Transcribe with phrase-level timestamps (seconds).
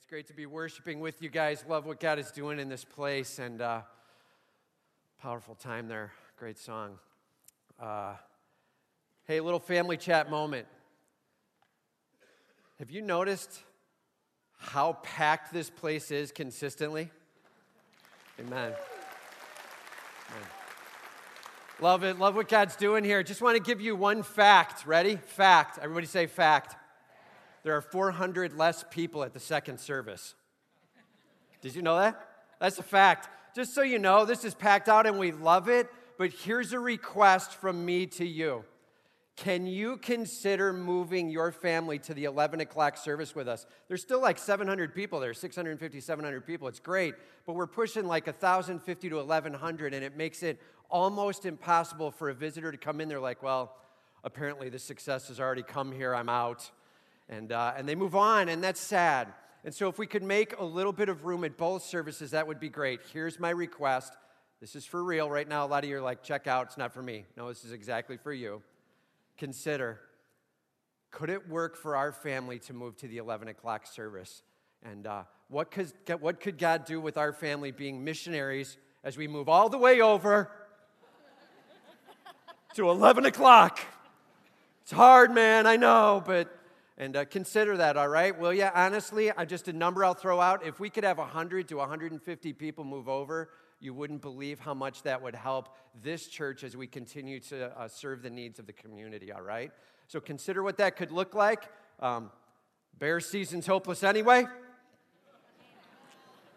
[0.00, 1.62] it's great to be worshiping with you guys.
[1.68, 3.82] Love what God is doing in this place and uh,
[5.20, 6.10] powerful time there.
[6.38, 6.98] Great song.
[7.78, 8.14] Uh,
[9.26, 10.66] hey, little family chat moment.
[12.78, 13.60] Have you noticed
[14.56, 17.10] how packed this place is consistently?
[18.38, 18.72] Amen.
[20.30, 20.48] Amen.
[21.78, 22.18] Love it.
[22.18, 23.22] Love what God's doing here.
[23.22, 24.86] Just want to give you one fact.
[24.86, 25.16] Ready?
[25.16, 25.78] Fact.
[25.78, 26.76] Everybody say fact
[27.62, 30.34] there are 400 less people at the second service.
[31.60, 32.20] Did you know that?
[32.60, 33.28] That's a fact.
[33.54, 36.78] Just so you know, this is packed out and we love it, but here's a
[36.78, 38.64] request from me to you.
[39.36, 43.66] Can you consider moving your family to the 11 o'clock service with us?
[43.88, 46.68] There's still like 700 people there, 650, 700 people.
[46.68, 47.14] It's great,
[47.46, 52.34] but we're pushing like 1,050 to 1,100, and it makes it almost impossible for a
[52.34, 53.76] visitor to come in there like, well,
[54.24, 56.70] apparently the success has already come here, I'm out
[57.30, 59.28] and, uh, and they move on, and that's sad.
[59.64, 62.46] And so, if we could make a little bit of room at both services, that
[62.46, 63.00] would be great.
[63.12, 64.12] Here's my request.
[64.60, 65.64] This is for real right now.
[65.64, 67.24] A lot of you are like, check out, it's not for me.
[67.36, 68.62] No, this is exactly for you.
[69.38, 70.00] Consider
[71.10, 74.42] could it work for our family to move to the 11 o'clock service?
[74.82, 79.26] And uh, what, could, what could God do with our family being missionaries as we
[79.26, 80.50] move all the way over
[82.74, 83.80] to 11 o'clock?
[84.82, 86.56] It's hard, man, I know, but
[87.00, 88.38] and uh, consider that, all right?
[88.38, 90.66] Well, yeah, honestly, I just a number I'll throw out.
[90.66, 93.48] If we could have 100 to 150 people move over,
[93.80, 97.88] you wouldn't believe how much that would help this church as we continue to uh,
[97.88, 99.72] serve the needs of the community, all right?
[100.08, 101.62] So consider what that could look like.
[102.00, 102.30] Um,
[102.98, 104.44] bear season's hopeless anyway.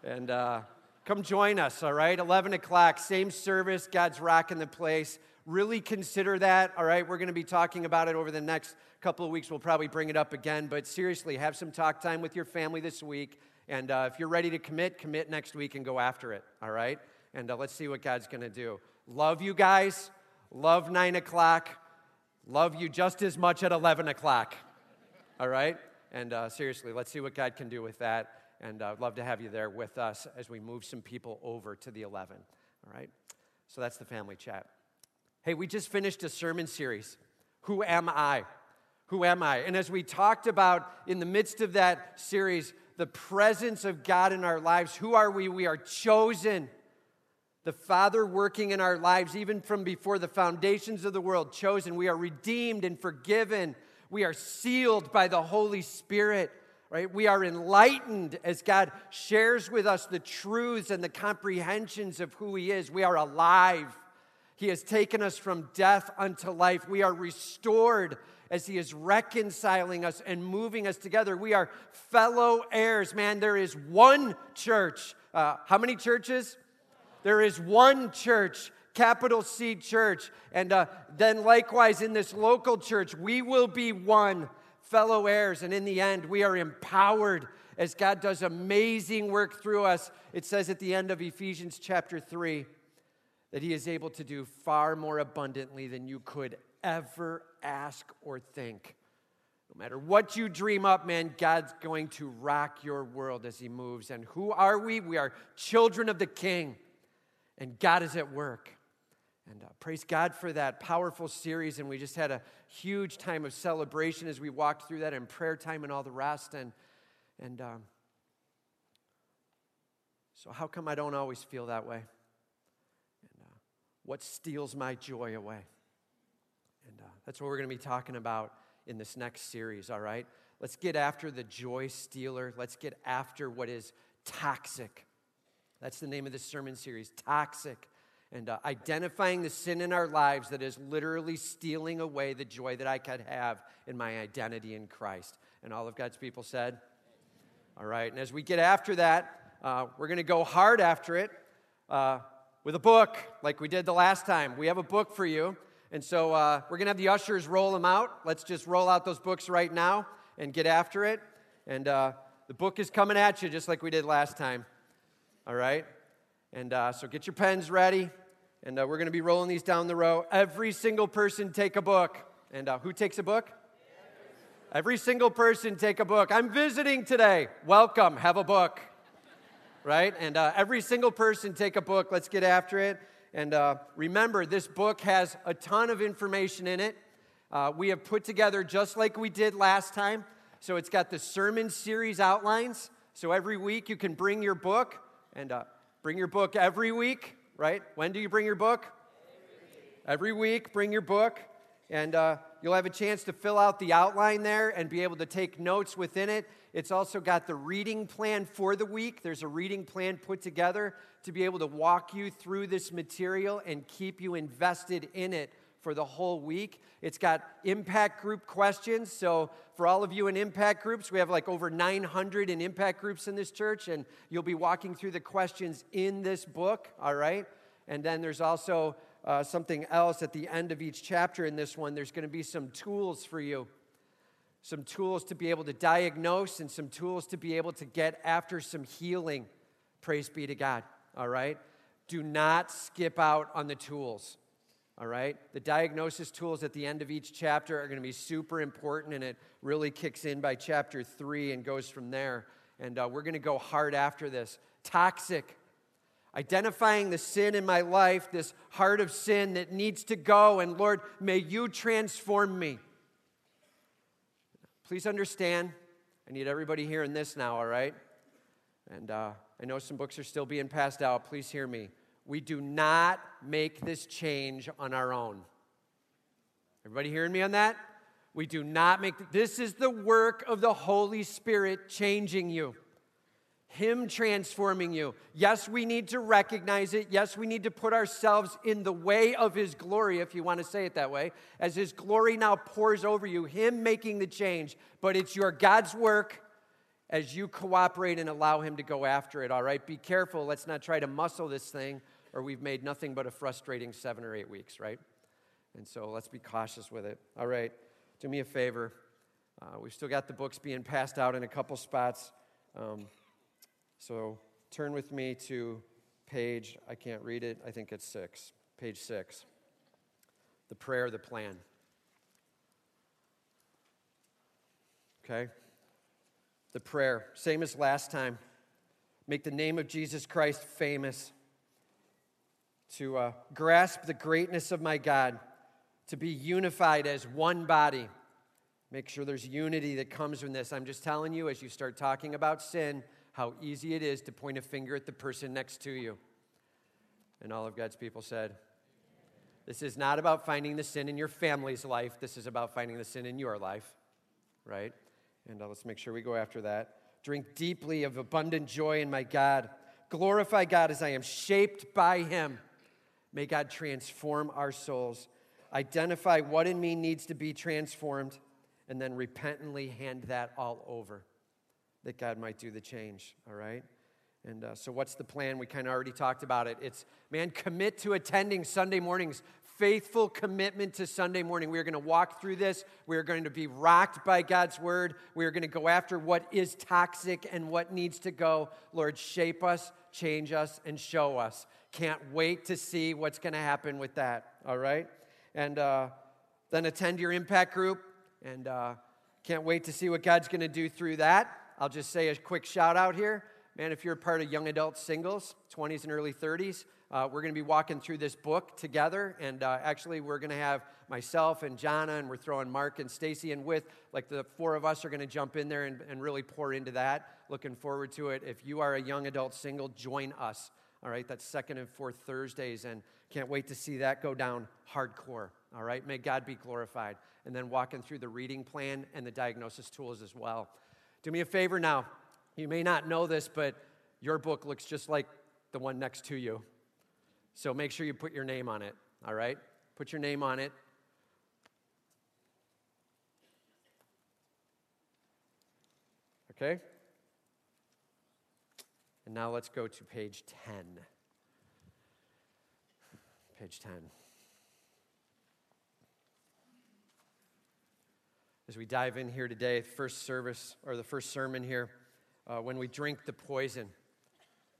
[0.02, 0.60] And uh,
[1.06, 2.18] come join us, all right?
[2.18, 5.18] 11 o'clock, same service, God's rocking the place.
[5.46, 7.06] Really consider that, all right?
[7.06, 9.50] We're going to be talking about it over the next couple of weeks.
[9.50, 12.80] We'll probably bring it up again, but seriously, have some talk time with your family
[12.80, 13.40] this week.
[13.68, 16.70] And uh, if you're ready to commit, commit next week and go after it, all
[16.70, 16.98] right?
[17.34, 18.80] And uh, let's see what God's going to do.
[19.06, 20.10] Love you guys.
[20.50, 21.68] Love 9 o'clock.
[22.46, 24.54] Love you just as much at 11 o'clock,
[25.40, 25.76] all right?
[26.12, 28.32] And uh, seriously, let's see what God can do with that.
[28.60, 31.38] And I'd uh, love to have you there with us as we move some people
[31.42, 32.36] over to the 11,
[32.86, 33.10] all right?
[33.68, 34.66] So that's the family chat.
[35.44, 37.18] Hey, we just finished a sermon series.
[37.62, 38.44] Who am I?
[39.08, 39.58] Who am I?
[39.58, 44.32] And as we talked about in the midst of that series, the presence of God
[44.32, 45.50] in our lives, who are we?
[45.50, 46.70] We are chosen.
[47.64, 51.94] The Father working in our lives, even from before the foundations of the world, chosen.
[51.96, 53.76] We are redeemed and forgiven.
[54.08, 56.52] We are sealed by the Holy Spirit,
[56.88, 57.12] right?
[57.12, 62.54] We are enlightened as God shares with us the truths and the comprehensions of who
[62.54, 62.90] He is.
[62.90, 63.94] We are alive.
[64.56, 66.88] He has taken us from death unto life.
[66.88, 68.18] We are restored
[68.50, 71.36] as He is reconciling us and moving us together.
[71.36, 73.14] We are fellow heirs.
[73.14, 75.14] Man, there is one church.
[75.32, 76.56] Uh, how many churches?
[77.24, 80.30] There is one church, capital C church.
[80.52, 84.48] And uh, then, likewise, in this local church, we will be one
[84.82, 85.64] fellow heirs.
[85.64, 90.12] And in the end, we are empowered as God does amazing work through us.
[90.32, 92.66] It says at the end of Ephesians chapter 3
[93.54, 98.40] that He is able to do far more abundantly than you could ever ask or
[98.40, 98.96] think.
[99.72, 103.68] No matter what you dream up, man, God's going to rock your world as He
[103.68, 104.10] moves.
[104.10, 104.98] And who are we?
[104.98, 106.74] We are children of the King,
[107.56, 108.70] and God is at work.
[109.48, 111.78] And uh, praise God for that powerful series.
[111.78, 115.28] And we just had a huge time of celebration as we walked through that, and
[115.28, 116.54] prayer time and all the rest.
[116.54, 116.72] And,
[117.40, 117.82] and um,
[120.34, 122.02] so, how come I don't always feel that way?
[124.04, 125.60] What steals my joy away?
[126.86, 128.52] And uh, that's what we're going to be talking about
[128.86, 130.26] in this next series, all right?
[130.60, 132.54] Let's get after the joy stealer.
[132.56, 133.92] Let's get after what is
[134.24, 135.06] toxic.
[135.80, 137.88] That's the name of this sermon series Toxic.
[138.32, 142.76] And uh, identifying the sin in our lives that is literally stealing away the joy
[142.76, 145.38] that I could have in my identity in Christ.
[145.62, 146.78] And all of God's people said,
[147.76, 148.10] All right.
[148.10, 151.30] And as we get after that, uh, we're going to go hard after it
[151.88, 152.18] uh,
[152.64, 154.56] with a book like we did the last time.
[154.56, 155.54] We have a book for you.
[155.92, 158.20] And so uh, we're going to have the ushers roll them out.
[158.24, 160.06] Let's just roll out those books right now
[160.38, 161.20] and get after it.
[161.66, 162.12] And uh,
[162.48, 164.64] the book is coming at you just like we did last time.
[165.46, 165.84] All right?
[166.54, 168.08] And uh, so get your pens ready.
[168.62, 170.24] And uh, we're going to be rolling these down the row.
[170.32, 172.16] Every single person take a book.
[172.50, 173.50] And uh, who takes a book?
[174.72, 176.32] Every single person take a book.
[176.32, 177.48] I'm visiting today.
[177.66, 178.16] Welcome.
[178.16, 178.80] Have a book.
[179.84, 180.14] Right?
[180.18, 182.08] And uh, every single person take a book.
[182.10, 182.98] Let's get after it.
[183.34, 186.96] And uh, remember, this book has a ton of information in it.
[187.52, 190.24] Uh, we have put together just like we did last time.
[190.60, 192.90] So it's got the sermon series outlines.
[193.12, 194.98] So every week you can bring your book
[195.34, 195.64] and uh,
[196.02, 197.82] bring your book every week, right?
[197.94, 198.86] When do you bring your book?
[199.26, 201.40] Every week, every week bring your book,
[201.90, 205.16] and uh, you'll have a chance to fill out the outline there and be able
[205.16, 206.48] to take notes within it.
[206.72, 209.22] It's also got the reading plan for the week.
[209.22, 210.94] There's a reading plan put together
[211.24, 215.50] to be able to walk you through this material and keep you invested in it
[215.82, 216.80] for the whole week.
[217.02, 219.12] It's got impact group questions.
[219.12, 222.98] So, for all of you in impact groups, we have like over 900 in impact
[222.98, 227.14] groups in this church, and you'll be walking through the questions in this book, all
[227.14, 227.44] right?
[227.88, 231.76] And then there's also uh, something else at the end of each chapter in this
[231.76, 231.94] one.
[231.94, 233.66] There's going to be some tools for you,
[234.62, 238.20] some tools to be able to diagnose, and some tools to be able to get
[238.24, 239.46] after some healing.
[240.00, 240.82] Praise be to God,
[241.16, 241.58] all right?
[242.08, 244.36] Do not skip out on the tools.
[244.96, 245.36] All right?
[245.52, 249.14] The diagnosis tools at the end of each chapter are going to be super important,
[249.14, 252.46] and it really kicks in by chapter three and goes from there.
[252.78, 254.58] And uh, we're going to go hard after this.
[254.84, 255.56] Toxic.
[256.36, 260.76] Identifying the sin in my life, this heart of sin that needs to go, and
[260.76, 262.78] Lord, may you transform me.
[264.88, 265.72] Please understand,
[266.28, 267.94] I need everybody hearing this now, all right?
[268.90, 269.30] And uh,
[269.62, 271.24] I know some books are still being passed out.
[271.26, 271.88] Please hear me.
[272.26, 275.40] We do not make this change on our own.
[276.84, 277.76] Everybody hearing me on that?
[278.34, 282.74] We do not make this is the work of the Holy Spirit changing you.
[283.68, 285.14] Him transforming you.
[285.34, 287.08] Yes, we need to recognize it.
[287.10, 290.58] Yes, we need to put ourselves in the way of His glory, if you want
[290.58, 294.26] to say it that way, as His glory now pours over you, Him making the
[294.26, 294.76] change.
[295.00, 296.40] But it's your God's work
[297.10, 299.84] as you cooperate and allow Him to go after it, all right?
[299.84, 300.46] Be careful.
[300.46, 302.00] Let's not try to muscle this thing
[302.34, 304.98] or we've made nothing but a frustrating seven or eight weeks, right?
[305.76, 307.18] And so let's be cautious with it.
[307.38, 307.72] All right,
[308.20, 308.92] do me a favor.
[309.62, 312.32] Uh, we've still got the books being passed out in a couple spots.
[312.76, 313.06] Um,
[314.06, 314.38] so
[314.70, 315.80] turn with me to
[316.26, 318.52] page, I can't read it, I think it's six.
[318.78, 319.46] Page six.
[320.68, 321.56] The prayer, the plan.
[325.24, 325.50] Okay?
[326.74, 328.38] The prayer, same as last time.
[329.26, 331.32] Make the name of Jesus Christ famous
[332.96, 335.38] to uh, grasp the greatness of my God,
[336.08, 338.08] to be unified as one body.
[338.90, 340.74] Make sure there's unity that comes from this.
[340.74, 343.02] I'm just telling you, as you start talking about sin,
[343.34, 346.16] how easy it is to point a finger at the person next to you.
[347.42, 348.54] And all of God's people said,
[349.66, 352.12] This is not about finding the sin in your family's life.
[352.20, 353.92] This is about finding the sin in your life,
[354.64, 354.92] right?
[355.48, 356.94] And uh, let's make sure we go after that.
[357.24, 359.68] Drink deeply of abundant joy in my God.
[360.10, 362.60] Glorify God as I am shaped by Him.
[363.32, 365.26] May God transform our souls,
[365.72, 368.38] identify what in me needs to be transformed,
[368.88, 371.24] and then repentantly hand that all over
[372.04, 373.82] that God might do the change, all right?
[374.46, 375.58] And uh, so, what's the plan?
[375.58, 376.76] We kind of already talked about it.
[376.82, 379.42] It's, man, commit to attending Sunday mornings.
[379.78, 381.70] Faithful commitment to Sunday morning.
[381.70, 382.84] We are going to walk through this.
[383.06, 385.14] We are going to be rocked by God's word.
[385.34, 388.68] We are going to go after what is toxic and what needs to go.
[388.92, 391.66] Lord, shape us, change us, and show us.
[391.90, 395.08] Can't wait to see what's going to happen with that, all right?
[395.56, 396.08] And uh,
[396.70, 398.00] then attend your impact group,
[398.44, 398.94] and uh,
[399.42, 401.63] can't wait to see what God's going to do through that.
[401.78, 403.44] I'll just say a quick shout out here.
[403.76, 407.52] Man, if you're part of young adult singles, 20s and early 30s, uh, we're going
[407.52, 409.34] to be walking through this book together.
[409.40, 413.10] And uh, actually, we're going to have myself and Jana, and we're throwing Mark and
[413.10, 413.88] Stacy in with.
[414.12, 416.72] Like the four of us are going to jump in there and, and really pour
[416.72, 417.28] into that.
[417.48, 418.44] Looking forward to it.
[418.46, 420.70] If you are a young adult single, join us.
[421.02, 424.68] All right, that's second and fourth Thursdays, and can't wait to see that go down
[424.92, 425.48] hardcore.
[425.76, 427.16] All right, may God be glorified.
[427.44, 430.68] And then walking through the reading plan and the diagnosis tools as well.
[431.24, 432.04] Do me a favor now.
[432.54, 433.74] You may not know this, but
[434.20, 435.26] your book looks just like
[435.72, 436.62] the one next to you.
[437.54, 438.94] So make sure you put your name on it.
[439.26, 439.56] All right?
[439.96, 440.70] Put your name on it.
[446.52, 446.78] Okay?
[449.24, 450.74] And now let's go to page 10.
[453.58, 453.92] Page 10.
[458.66, 461.90] As we dive in here today, first service or the first sermon here,
[462.46, 463.88] uh, when we drink the poison.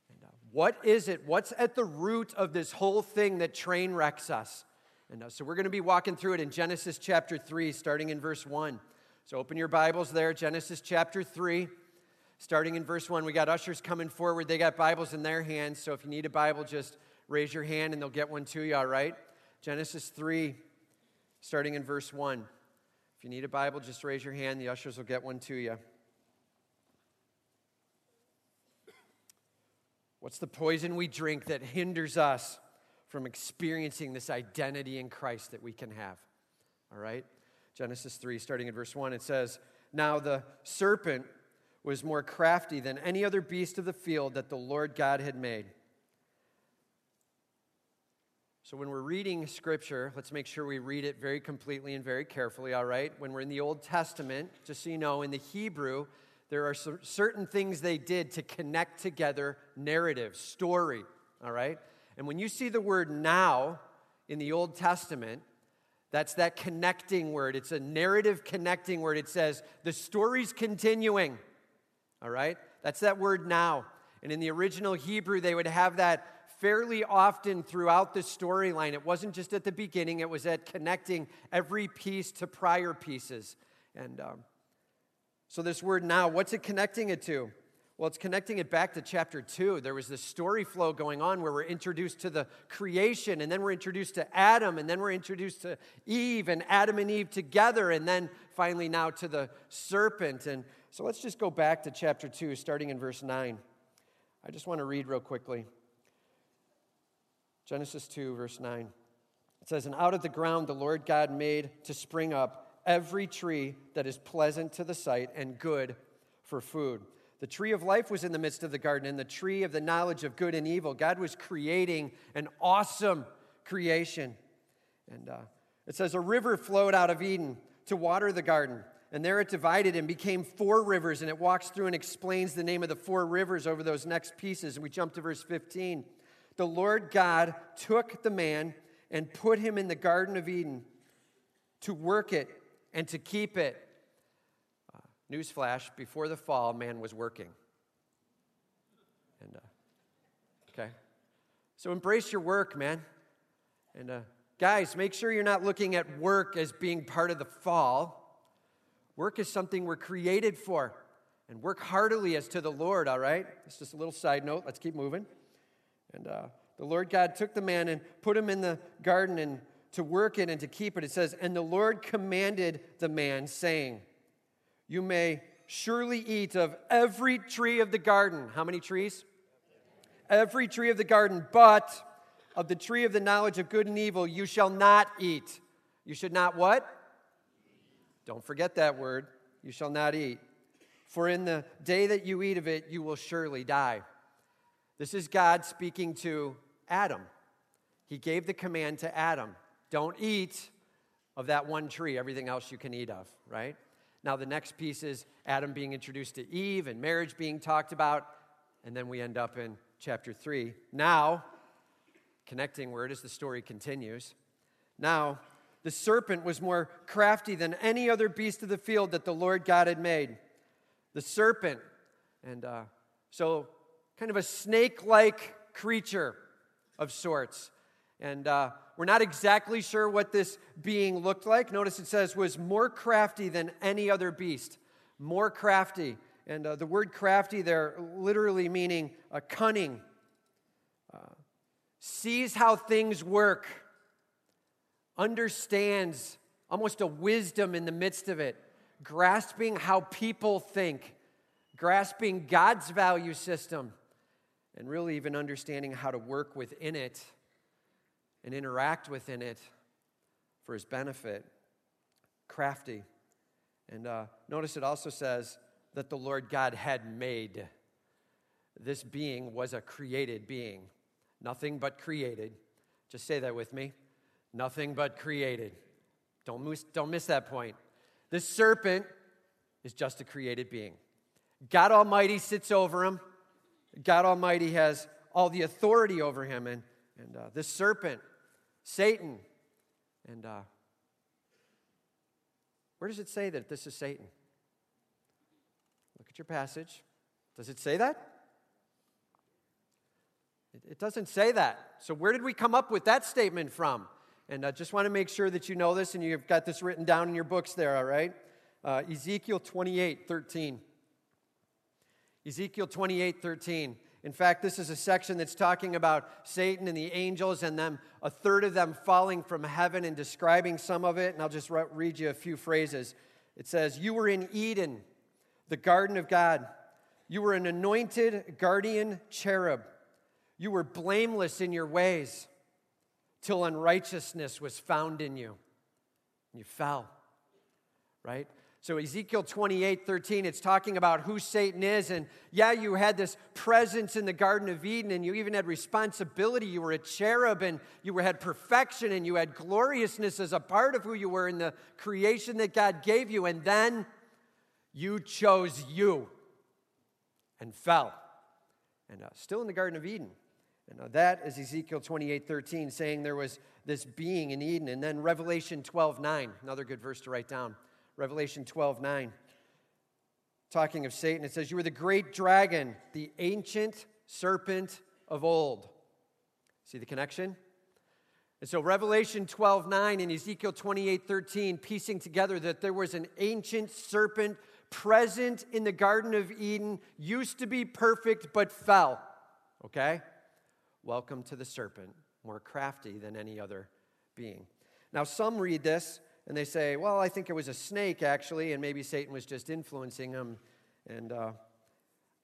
[0.08, 1.26] And, uh, what is it?
[1.26, 4.64] What's at the root of this whole thing that train wrecks us?
[5.12, 8.08] And uh, so we're going to be walking through it in Genesis chapter 3, starting
[8.08, 8.80] in verse 1.
[9.26, 11.68] So open your Bibles there, Genesis chapter 3
[12.38, 13.24] starting in verse 1.
[13.24, 14.48] We got ushers coming forward.
[14.48, 15.78] They got Bibles in their hands.
[15.78, 16.98] So if you need a Bible, just
[17.28, 19.14] raise your hand and they'll get one to you, all right?
[19.62, 20.54] Genesis 3,
[21.40, 22.44] starting in verse 1.
[23.24, 24.60] If you need a Bible, just raise your hand.
[24.60, 25.78] The ushers will get one to you.
[30.20, 32.58] What's the poison we drink that hinders us
[33.08, 36.18] from experiencing this identity in Christ that we can have?
[36.92, 37.24] All right?
[37.74, 39.58] Genesis 3, starting at verse 1, it says,
[39.90, 41.24] Now the serpent
[41.82, 45.34] was more crafty than any other beast of the field that the Lord God had
[45.34, 45.64] made.
[48.66, 52.24] So, when we're reading scripture, let's make sure we read it very completely and very
[52.24, 53.12] carefully, all right?
[53.18, 56.06] When we're in the Old Testament, just so you know, in the Hebrew,
[56.48, 61.02] there are certain things they did to connect together narrative, story,
[61.44, 61.78] all right?
[62.16, 63.80] And when you see the word now
[64.30, 65.42] in the Old Testament,
[66.10, 67.56] that's that connecting word.
[67.56, 69.18] It's a narrative connecting word.
[69.18, 71.36] It says, the story's continuing,
[72.22, 72.56] all right?
[72.82, 73.84] That's that word now.
[74.22, 78.92] And in the original Hebrew, they would have that fairly often throughout the storyline.
[78.92, 83.56] It wasn't just at the beginning, it was at connecting every piece to prior pieces.
[83.94, 84.40] And um,
[85.48, 87.50] so, this word now, what's it connecting it to?
[87.96, 89.80] Well, it's connecting it back to chapter two.
[89.80, 93.62] There was this story flow going on where we're introduced to the creation, and then
[93.62, 97.92] we're introduced to Adam, and then we're introduced to Eve, and Adam and Eve together,
[97.92, 100.46] and then finally now to the serpent.
[100.46, 103.58] And so let's just go back to chapter two, starting in verse 9.
[104.44, 105.64] I just want to read real quickly.
[107.66, 108.88] Genesis 2, verse 9.
[109.62, 113.26] It says, And out of the ground the Lord God made to spring up every
[113.26, 115.96] tree that is pleasant to the sight and good
[116.44, 117.00] for food.
[117.40, 119.72] The tree of life was in the midst of the garden, and the tree of
[119.72, 120.94] the knowledge of good and evil.
[120.94, 123.24] God was creating an awesome
[123.64, 124.36] creation.
[125.10, 125.38] And uh,
[125.86, 127.56] it says, A river flowed out of Eden
[127.86, 128.84] to water the garden.
[129.12, 131.22] And there it divided and became four rivers.
[131.22, 134.36] And it walks through and explains the name of the four rivers over those next
[134.36, 134.76] pieces.
[134.76, 136.04] And we jump to verse 15
[136.56, 138.74] the Lord God took the man
[139.10, 140.84] and put him in the Garden of Eden
[141.82, 142.48] to work it
[142.92, 143.76] and to keep it.
[144.94, 144.98] Uh,
[145.30, 147.50] newsflash before the fall, man was working.
[149.40, 149.60] And, uh,
[150.70, 150.90] okay.
[151.76, 153.02] So embrace your work, man.
[153.94, 154.20] And, uh,
[154.58, 158.20] guys, make sure you're not looking at work as being part of the fall.
[159.16, 160.94] Work is something we're created for.
[161.48, 163.46] And work heartily as to the Lord, all right?
[163.66, 164.62] It's just a little side note.
[164.64, 165.26] Let's keep moving.
[166.14, 166.42] And uh,
[166.78, 169.60] the Lord God took the man and put him in the garden and
[169.92, 171.04] to work it and to keep it.
[171.04, 174.00] It says, And the Lord commanded the man, saying,
[174.88, 178.48] You may surely eat of every tree of the garden.
[178.54, 179.24] How many trees?
[180.30, 181.90] Every tree of the garden, but
[182.56, 185.60] of the tree of the knowledge of good and evil you shall not eat.
[186.04, 186.86] You should not what?
[188.26, 189.26] Don't forget that word.
[189.62, 190.38] You shall not eat.
[191.06, 194.02] For in the day that you eat of it, you will surely die.
[194.98, 196.56] This is God speaking to
[196.88, 197.22] Adam.
[198.08, 199.56] He gave the command to Adam
[199.94, 200.70] don't eat
[201.36, 203.76] of that one tree, everything else you can eat of, right?
[204.24, 208.26] Now, the next piece is Adam being introduced to Eve and marriage being talked about,
[208.82, 210.74] and then we end up in chapter 3.
[210.92, 211.44] Now,
[212.46, 214.34] connecting word as the story continues.
[214.98, 215.38] Now,
[215.84, 219.64] the serpent was more crafty than any other beast of the field that the Lord
[219.64, 220.38] God had made.
[221.12, 221.78] The serpent.
[222.42, 222.82] And uh,
[223.30, 223.68] so
[224.18, 226.36] kind of a snake like creature
[226.98, 227.70] of sorts.
[228.20, 231.72] And uh, we're not exactly sure what this being looked like.
[231.72, 234.78] Notice it says was more crafty than any other beast.
[235.18, 236.16] More crafty.
[236.46, 240.00] And uh, the word crafty there literally meaning a cunning.
[241.12, 241.18] Uh,
[241.98, 243.66] sees how things work.
[245.18, 246.38] Understands
[246.70, 248.56] almost a wisdom in the midst of it.
[249.02, 251.14] Grasping how people think.
[251.76, 253.92] Grasping God's value system
[254.76, 257.24] and really even understanding how to work within it
[258.44, 259.58] and interact within it
[260.64, 261.44] for his benefit.
[262.48, 263.02] Crafty.
[263.90, 265.58] And uh, notice it also says
[265.94, 267.68] that the Lord God had made.
[268.80, 270.82] This being was a created being,
[271.40, 272.52] nothing but created.
[273.10, 273.92] Just say that with me.
[274.52, 275.72] Nothing but created.
[276.44, 277.76] Don't miss, don't miss that point.
[278.30, 279.06] This serpent
[279.84, 280.94] is just a created being.
[281.70, 283.20] God Almighty sits over him.
[284.02, 286.66] God Almighty has all the authority over him.
[286.66, 286.82] And,
[287.18, 288.20] and uh, this serpent,
[288.82, 289.38] Satan,
[290.28, 290.60] and uh,
[292.98, 294.26] where does it say that this is Satan?
[296.18, 297.02] Look at your passage.
[297.56, 298.30] Does it say that?
[300.72, 301.78] It, it doesn't say that.
[302.00, 304.06] So, where did we come up with that statement from?
[304.48, 306.82] And I just want to make sure that you know this and you've got this
[306.82, 308.32] written down in your books there, all right?
[308.84, 310.80] Uh, Ezekiel 28 13.
[312.46, 313.96] Ezekiel 28 13.
[314.22, 317.98] In fact, this is a section that's talking about Satan and the angels and them,
[318.22, 321.34] a third of them falling from heaven and describing some of it.
[321.34, 323.14] And I'll just read you a few phrases.
[323.54, 325.02] It says, You were in Eden,
[325.68, 326.66] the garden of God.
[327.28, 329.82] You were an anointed guardian cherub.
[330.56, 332.46] You were blameless in your ways
[333.42, 335.56] till unrighteousness was found in you.
[336.54, 337.10] You fell,
[338.24, 338.48] right?
[338.84, 342.10] So, Ezekiel 28 13, it's talking about who Satan is.
[342.10, 345.64] And yeah, you had this presence in the Garden of Eden, and you even had
[345.64, 346.66] responsibility.
[346.66, 350.94] You were a cherub, and you had perfection, and you had gloriousness as a part
[350.94, 353.46] of who you were in the creation that God gave you.
[353.46, 354.04] And then
[354.92, 356.28] you chose you
[357.60, 358.12] and fell.
[359.08, 360.28] And uh, still in the Garden of Eden.
[360.90, 364.88] And uh, that is Ezekiel 28 13, saying there was this being in Eden.
[364.88, 367.76] And then Revelation 12 9, another good verse to write down.
[368.16, 369.32] Revelation 12 9.
[370.70, 375.88] Talking of Satan, it says, You were the great dragon, the ancient serpent of old.
[376.84, 377.56] See the connection?
[378.60, 383.26] And so Revelation 12 9 and Ezekiel 28 13, piecing together that there was an
[383.38, 384.56] ancient serpent
[384.90, 389.20] present in the Garden of Eden, used to be perfect but fell.
[389.84, 390.20] Okay?
[391.02, 393.88] Welcome to the serpent, more crafty than any other
[394.34, 394.66] being.
[395.12, 398.72] Now, some read this and they say, well, I think it was a snake actually,
[398.72, 400.58] and maybe Satan was just influencing him.
[401.08, 401.52] And uh,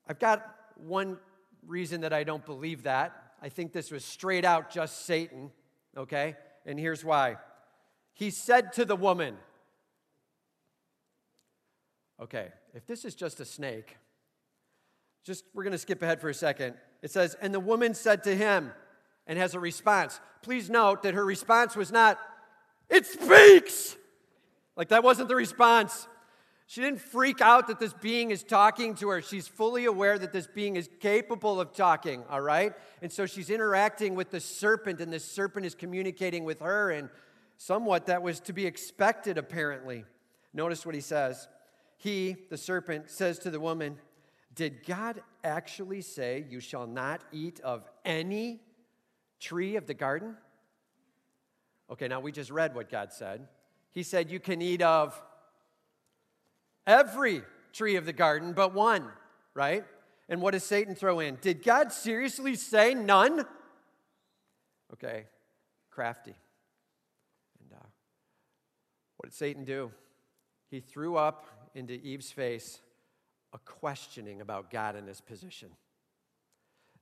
[0.09, 1.19] I've got one
[1.66, 3.35] reason that I don't believe that.
[3.42, 5.50] I think this was straight out just Satan,
[5.97, 6.37] okay?
[6.66, 7.37] And here's why.
[8.14, 9.37] He said to the woman,
[12.21, 13.97] okay, if this is just a snake,
[15.25, 16.75] just we're going to skip ahead for a second.
[17.02, 18.73] It says, And the woman said to him,
[19.26, 20.21] and has a response.
[20.42, 22.19] Please note that her response was not,
[22.90, 23.97] It speaks!
[24.76, 26.09] Like that wasn't the response.
[26.66, 29.20] She didn't freak out that this being is talking to her.
[29.20, 32.73] She's fully aware that this being is capable of talking, all right?
[33.02, 37.09] And so she's interacting with the serpent, and the serpent is communicating with her, and
[37.56, 40.04] somewhat that was to be expected, apparently.
[40.54, 41.49] Notice what he says.
[41.97, 43.99] He, the serpent, says to the woman,
[44.54, 48.61] did God actually say, You shall not eat of any
[49.40, 50.37] tree of the garden?
[51.90, 53.48] Okay, now we just read what God said.
[53.90, 55.20] He said, You can eat of
[56.87, 59.09] every tree of the garden but one,
[59.55, 59.85] right?
[60.29, 61.38] And what does Satan throw in?
[61.40, 63.44] Did God seriously say none?
[64.92, 65.24] Okay,
[65.90, 66.35] crafty.
[67.61, 67.87] And uh,
[69.16, 69.90] what did Satan do?
[70.70, 72.81] He threw up into Eve's face
[73.53, 75.70] a questioning about God and his position.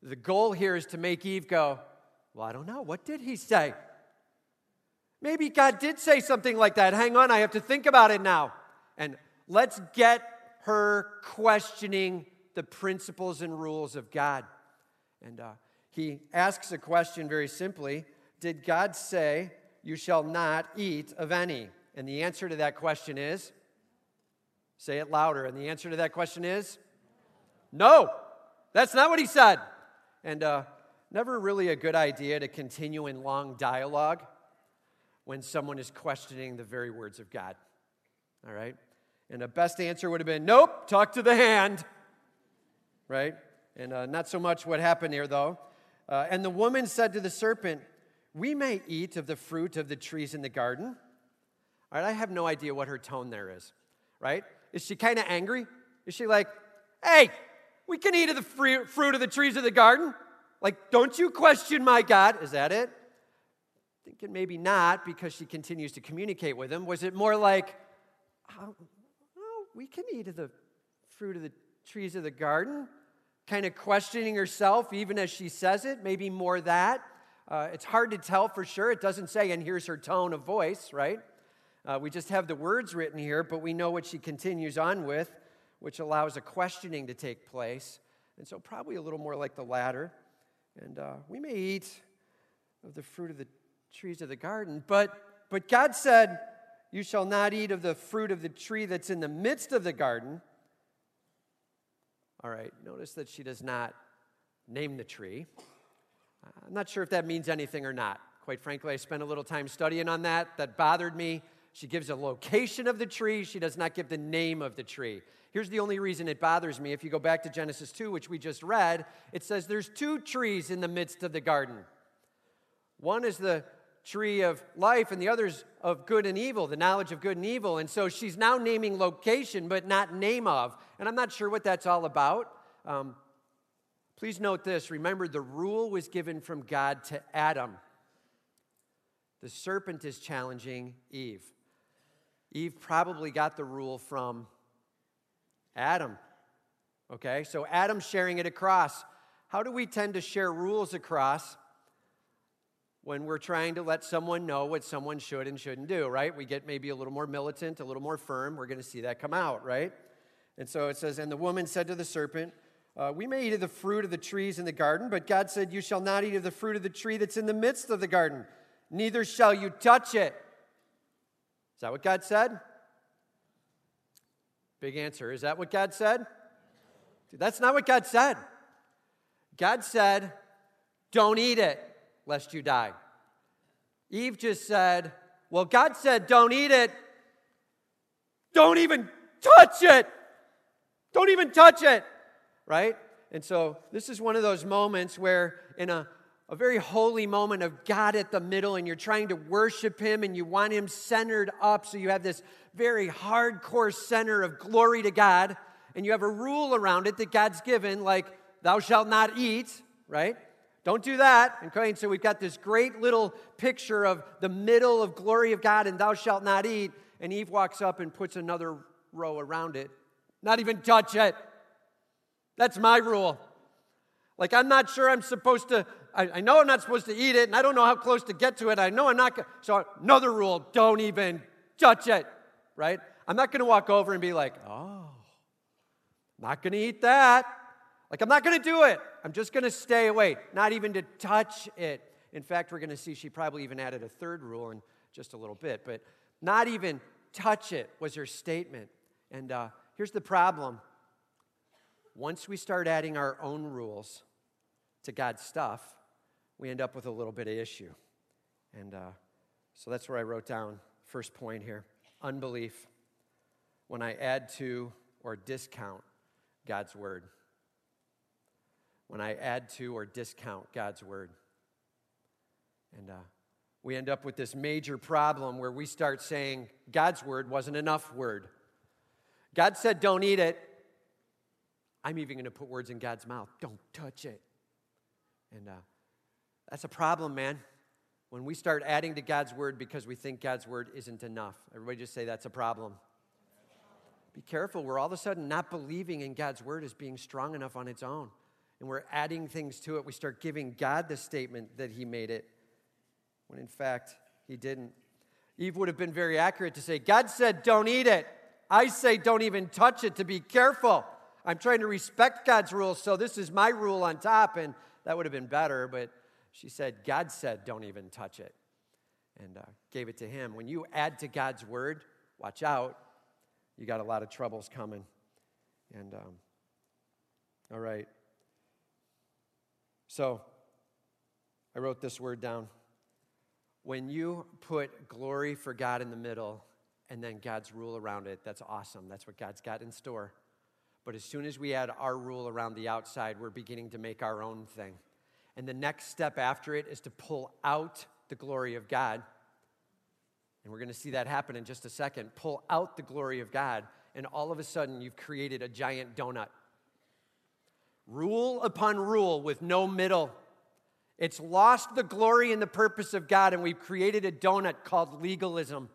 [0.02, 1.78] The goal here is to make Eve go,
[2.32, 2.80] Well, I don't know.
[2.80, 3.74] What did he say?
[5.20, 6.94] Maybe God did say something like that.
[6.94, 8.52] Hang on, I have to think about it now.
[8.96, 9.16] And
[9.48, 10.22] let's get
[10.62, 14.44] her questioning the principles and rules of God.
[15.24, 15.52] And uh,
[15.90, 18.04] he asks a question very simply
[18.40, 19.52] Did God say,
[19.82, 21.68] You shall not eat of any?
[21.94, 23.52] And the answer to that question is
[24.76, 25.44] Say it louder.
[25.44, 26.78] And the answer to that question is
[27.72, 28.10] no.
[28.72, 29.58] That's not what he said.
[30.22, 30.62] And uh,
[31.10, 34.22] never really a good idea to continue in long dialogue
[35.28, 37.54] when someone is questioning the very words of God.
[38.46, 38.74] All right?
[39.28, 41.84] And the best answer would have been nope, talk to the hand.
[43.08, 43.34] Right?
[43.76, 45.58] And uh, not so much what happened here, though.
[46.08, 47.82] Uh, and the woman said to the serpent,
[48.32, 50.96] We may eat of the fruit of the trees in the garden.
[51.92, 53.74] All right, I have no idea what her tone there is,
[54.20, 54.44] right?
[54.72, 55.66] Is she kind of angry?
[56.06, 56.48] Is she like,
[57.04, 57.28] hey,
[57.86, 58.42] we can eat of the
[58.86, 60.14] fruit of the trees of the garden?
[60.62, 62.42] Like, don't you question my God?
[62.42, 62.88] Is that it?
[64.08, 66.86] Thinking maybe not because she continues to communicate with him.
[66.86, 67.74] Was it more like,
[68.58, 68.74] oh,
[69.74, 70.48] we can eat of the
[71.18, 71.52] fruit of the
[71.86, 72.88] trees of the garden?
[73.46, 77.02] Kind of questioning herself even as she says it, maybe more that.
[77.48, 78.90] Uh, it's hard to tell for sure.
[78.90, 81.18] It doesn't say, and here's her tone of voice, right?
[81.84, 85.04] Uh, we just have the words written here, but we know what she continues on
[85.04, 85.30] with,
[85.80, 88.00] which allows a questioning to take place.
[88.38, 90.14] And so, probably a little more like the latter.
[90.80, 91.90] And uh, we may eat
[92.86, 93.46] of the fruit of the
[93.92, 95.12] trees of the garden, but,
[95.50, 96.38] but God said,
[96.92, 99.84] You shall not eat of the fruit of the tree that's in the midst of
[99.84, 100.40] the garden.
[102.44, 103.94] All right, notice that she does not
[104.68, 105.46] name the tree.
[106.66, 108.20] I'm not sure if that means anything or not.
[108.44, 110.56] Quite frankly, I spent a little time studying on that.
[110.56, 111.42] That bothered me.
[111.72, 114.82] She gives a location of the tree, she does not give the name of the
[114.82, 115.22] tree.
[115.52, 116.92] Here's the only reason it bothers me.
[116.92, 120.18] If you go back to Genesis 2, which we just read, it says there's two
[120.18, 121.76] trees in the midst of the garden.
[123.00, 123.64] One is the
[124.08, 127.44] tree of life, and the other's of good and evil, the knowledge of good and
[127.44, 127.78] evil.
[127.78, 130.76] And so she's now naming location, but not name of.
[130.98, 132.50] And I'm not sure what that's all about.
[132.86, 133.14] Um,
[134.16, 137.76] please note this remember, the rule was given from God to Adam.
[139.42, 141.44] The serpent is challenging Eve.
[142.52, 144.46] Eve probably got the rule from
[145.76, 146.16] Adam.
[147.12, 149.04] Okay, so Adam sharing it across.
[149.48, 151.56] how do we tend to share rules across
[153.02, 156.36] when we're trying to let someone know what someone should and shouldn't do, right?
[156.36, 158.56] We get maybe a little more militant, a little more firm.
[158.56, 159.92] We're going to see that come out, right?
[160.58, 162.52] And so it says, And the woman said to the serpent,
[162.96, 165.50] uh, We may eat of the fruit of the trees in the garden, but God
[165.50, 167.90] said, You shall not eat of the fruit of the tree that's in the midst
[167.90, 168.44] of the garden,
[168.90, 170.34] neither shall you touch it.
[171.76, 172.58] Is that what God said?
[174.80, 175.32] Big answer.
[175.32, 176.26] Is that what God said?
[177.32, 178.36] That's not what God said.
[179.56, 180.32] God said,
[181.12, 181.80] Don't eat it,
[182.28, 182.92] lest you die.
[184.10, 185.12] Eve just said,
[185.50, 186.92] Well, God said, Don't eat it.
[188.54, 189.08] Don't even
[189.40, 190.06] touch it.
[191.12, 192.04] Don't even touch it.
[192.66, 192.96] Right?
[193.32, 196.06] And so this is one of those moments where, in a,
[196.48, 200.22] a very holy moment of God at the middle, and you're trying to worship Him
[200.22, 202.42] and you want Him centered up, so you have this
[202.74, 205.56] very hardcore center of glory to God,
[205.94, 208.26] and you have a rule around it that God's given, like,
[208.62, 210.36] thou shalt not eat, right?
[210.88, 211.58] Don't do that.
[211.60, 215.86] And so we've got this great little picture of the middle of glory of God,
[215.86, 216.92] and thou shalt not eat.
[217.20, 218.74] And Eve walks up and puts another
[219.12, 219.90] row around it.
[220.42, 221.34] Not even touch it.
[222.56, 223.38] That's my rule.
[224.38, 227.36] Like, I'm not sure I'm supposed to, I, I know I'm not supposed to eat
[227.36, 228.78] it, and I don't know how close to get to it.
[228.78, 231.42] I know I'm not, so another rule don't even
[231.76, 232.24] touch it,
[232.76, 232.98] right?
[233.26, 235.10] I'm not to walk over and be like, oh,
[236.38, 237.44] not to eat that.
[238.10, 238.98] Like, I'm not to do it.
[239.28, 242.00] I'm just going to stay away, not even to touch it.
[242.32, 244.80] In fact, we're going to see she probably even added a third rule in
[245.12, 246.00] just a little bit, but
[246.40, 246.98] not even
[247.34, 248.88] touch it was her statement.
[249.30, 250.80] And uh, here's the problem
[252.14, 254.22] once we start adding our own rules
[255.02, 255.82] to God's stuff,
[256.56, 257.92] we end up with a little bit of issue.
[258.72, 259.10] And uh,
[259.74, 261.84] so that's where I wrote down first point here
[262.22, 262.86] unbelief.
[263.88, 264.90] When I add to
[265.22, 266.00] or discount
[266.66, 267.24] God's word
[269.08, 271.30] when I add to or discount God's word.
[272.96, 273.24] And uh,
[273.82, 278.14] we end up with this major problem where we start saying God's word wasn't enough
[278.14, 278.48] word.
[279.54, 280.58] God said, don't eat it.
[282.04, 283.48] I'm even going to put words in God's mouth.
[283.60, 284.40] Don't touch it.
[285.54, 285.72] And uh,
[286.70, 287.58] that's a problem, man.
[288.30, 291.56] When we start adding to God's word because we think God's word isn't enough.
[291.74, 292.92] Everybody just say that's a problem.
[294.34, 294.84] Be careful.
[294.84, 297.88] We're all of a sudden not believing in God's word as being strong enough on
[297.88, 298.28] its own
[298.80, 300.04] and we're adding things to it.
[300.04, 302.44] We start giving God the statement that He made it,
[303.48, 304.14] when in fact,
[304.46, 304.92] He didn't.
[305.58, 308.26] Eve would have been very accurate to say, God said, don't eat it.
[308.70, 311.04] I say, don't even touch it to be careful.
[311.44, 315.16] I'm trying to respect God's rules, so this is my rule on top, and that
[315.16, 315.88] would have been better.
[315.88, 316.10] But
[316.52, 318.54] she said, God said, don't even touch it,
[319.42, 319.62] and uh,
[319.92, 320.54] gave it to him.
[320.54, 322.04] When you add to God's word,
[322.38, 322.98] watch out,
[323.76, 325.04] you got a lot of troubles coming.
[325.94, 326.34] And, um,
[327.72, 328.06] all right.
[330.08, 330.40] So
[331.76, 332.68] I wrote this word down.
[333.84, 336.64] When you put glory for God in the middle
[337.08, 339.08] and then God's rule around it, that's awesome.
[339.08, 340.32] That's what God's got in store.
[341.04, 344.22] But as soon as we add our rule around the outside, we're beginning to make
[344.22, 344.94] our own thing.
[345.56, 349.22] And the next step after it is to pull out the glory of God.
[350.64, 352.34] And we're going to see that happen in just a second.
[352.34, 356.16] Pull out the glory of God, and all of a sudden, you've created a giant
[356.16, 356.48] donut
[358.08, 360.32] rule upon rule with no middle.
[361.18, 365.20] It's lost the glory and the purpose of God, and we've created a donut called
[365.20, 365.88] legalism.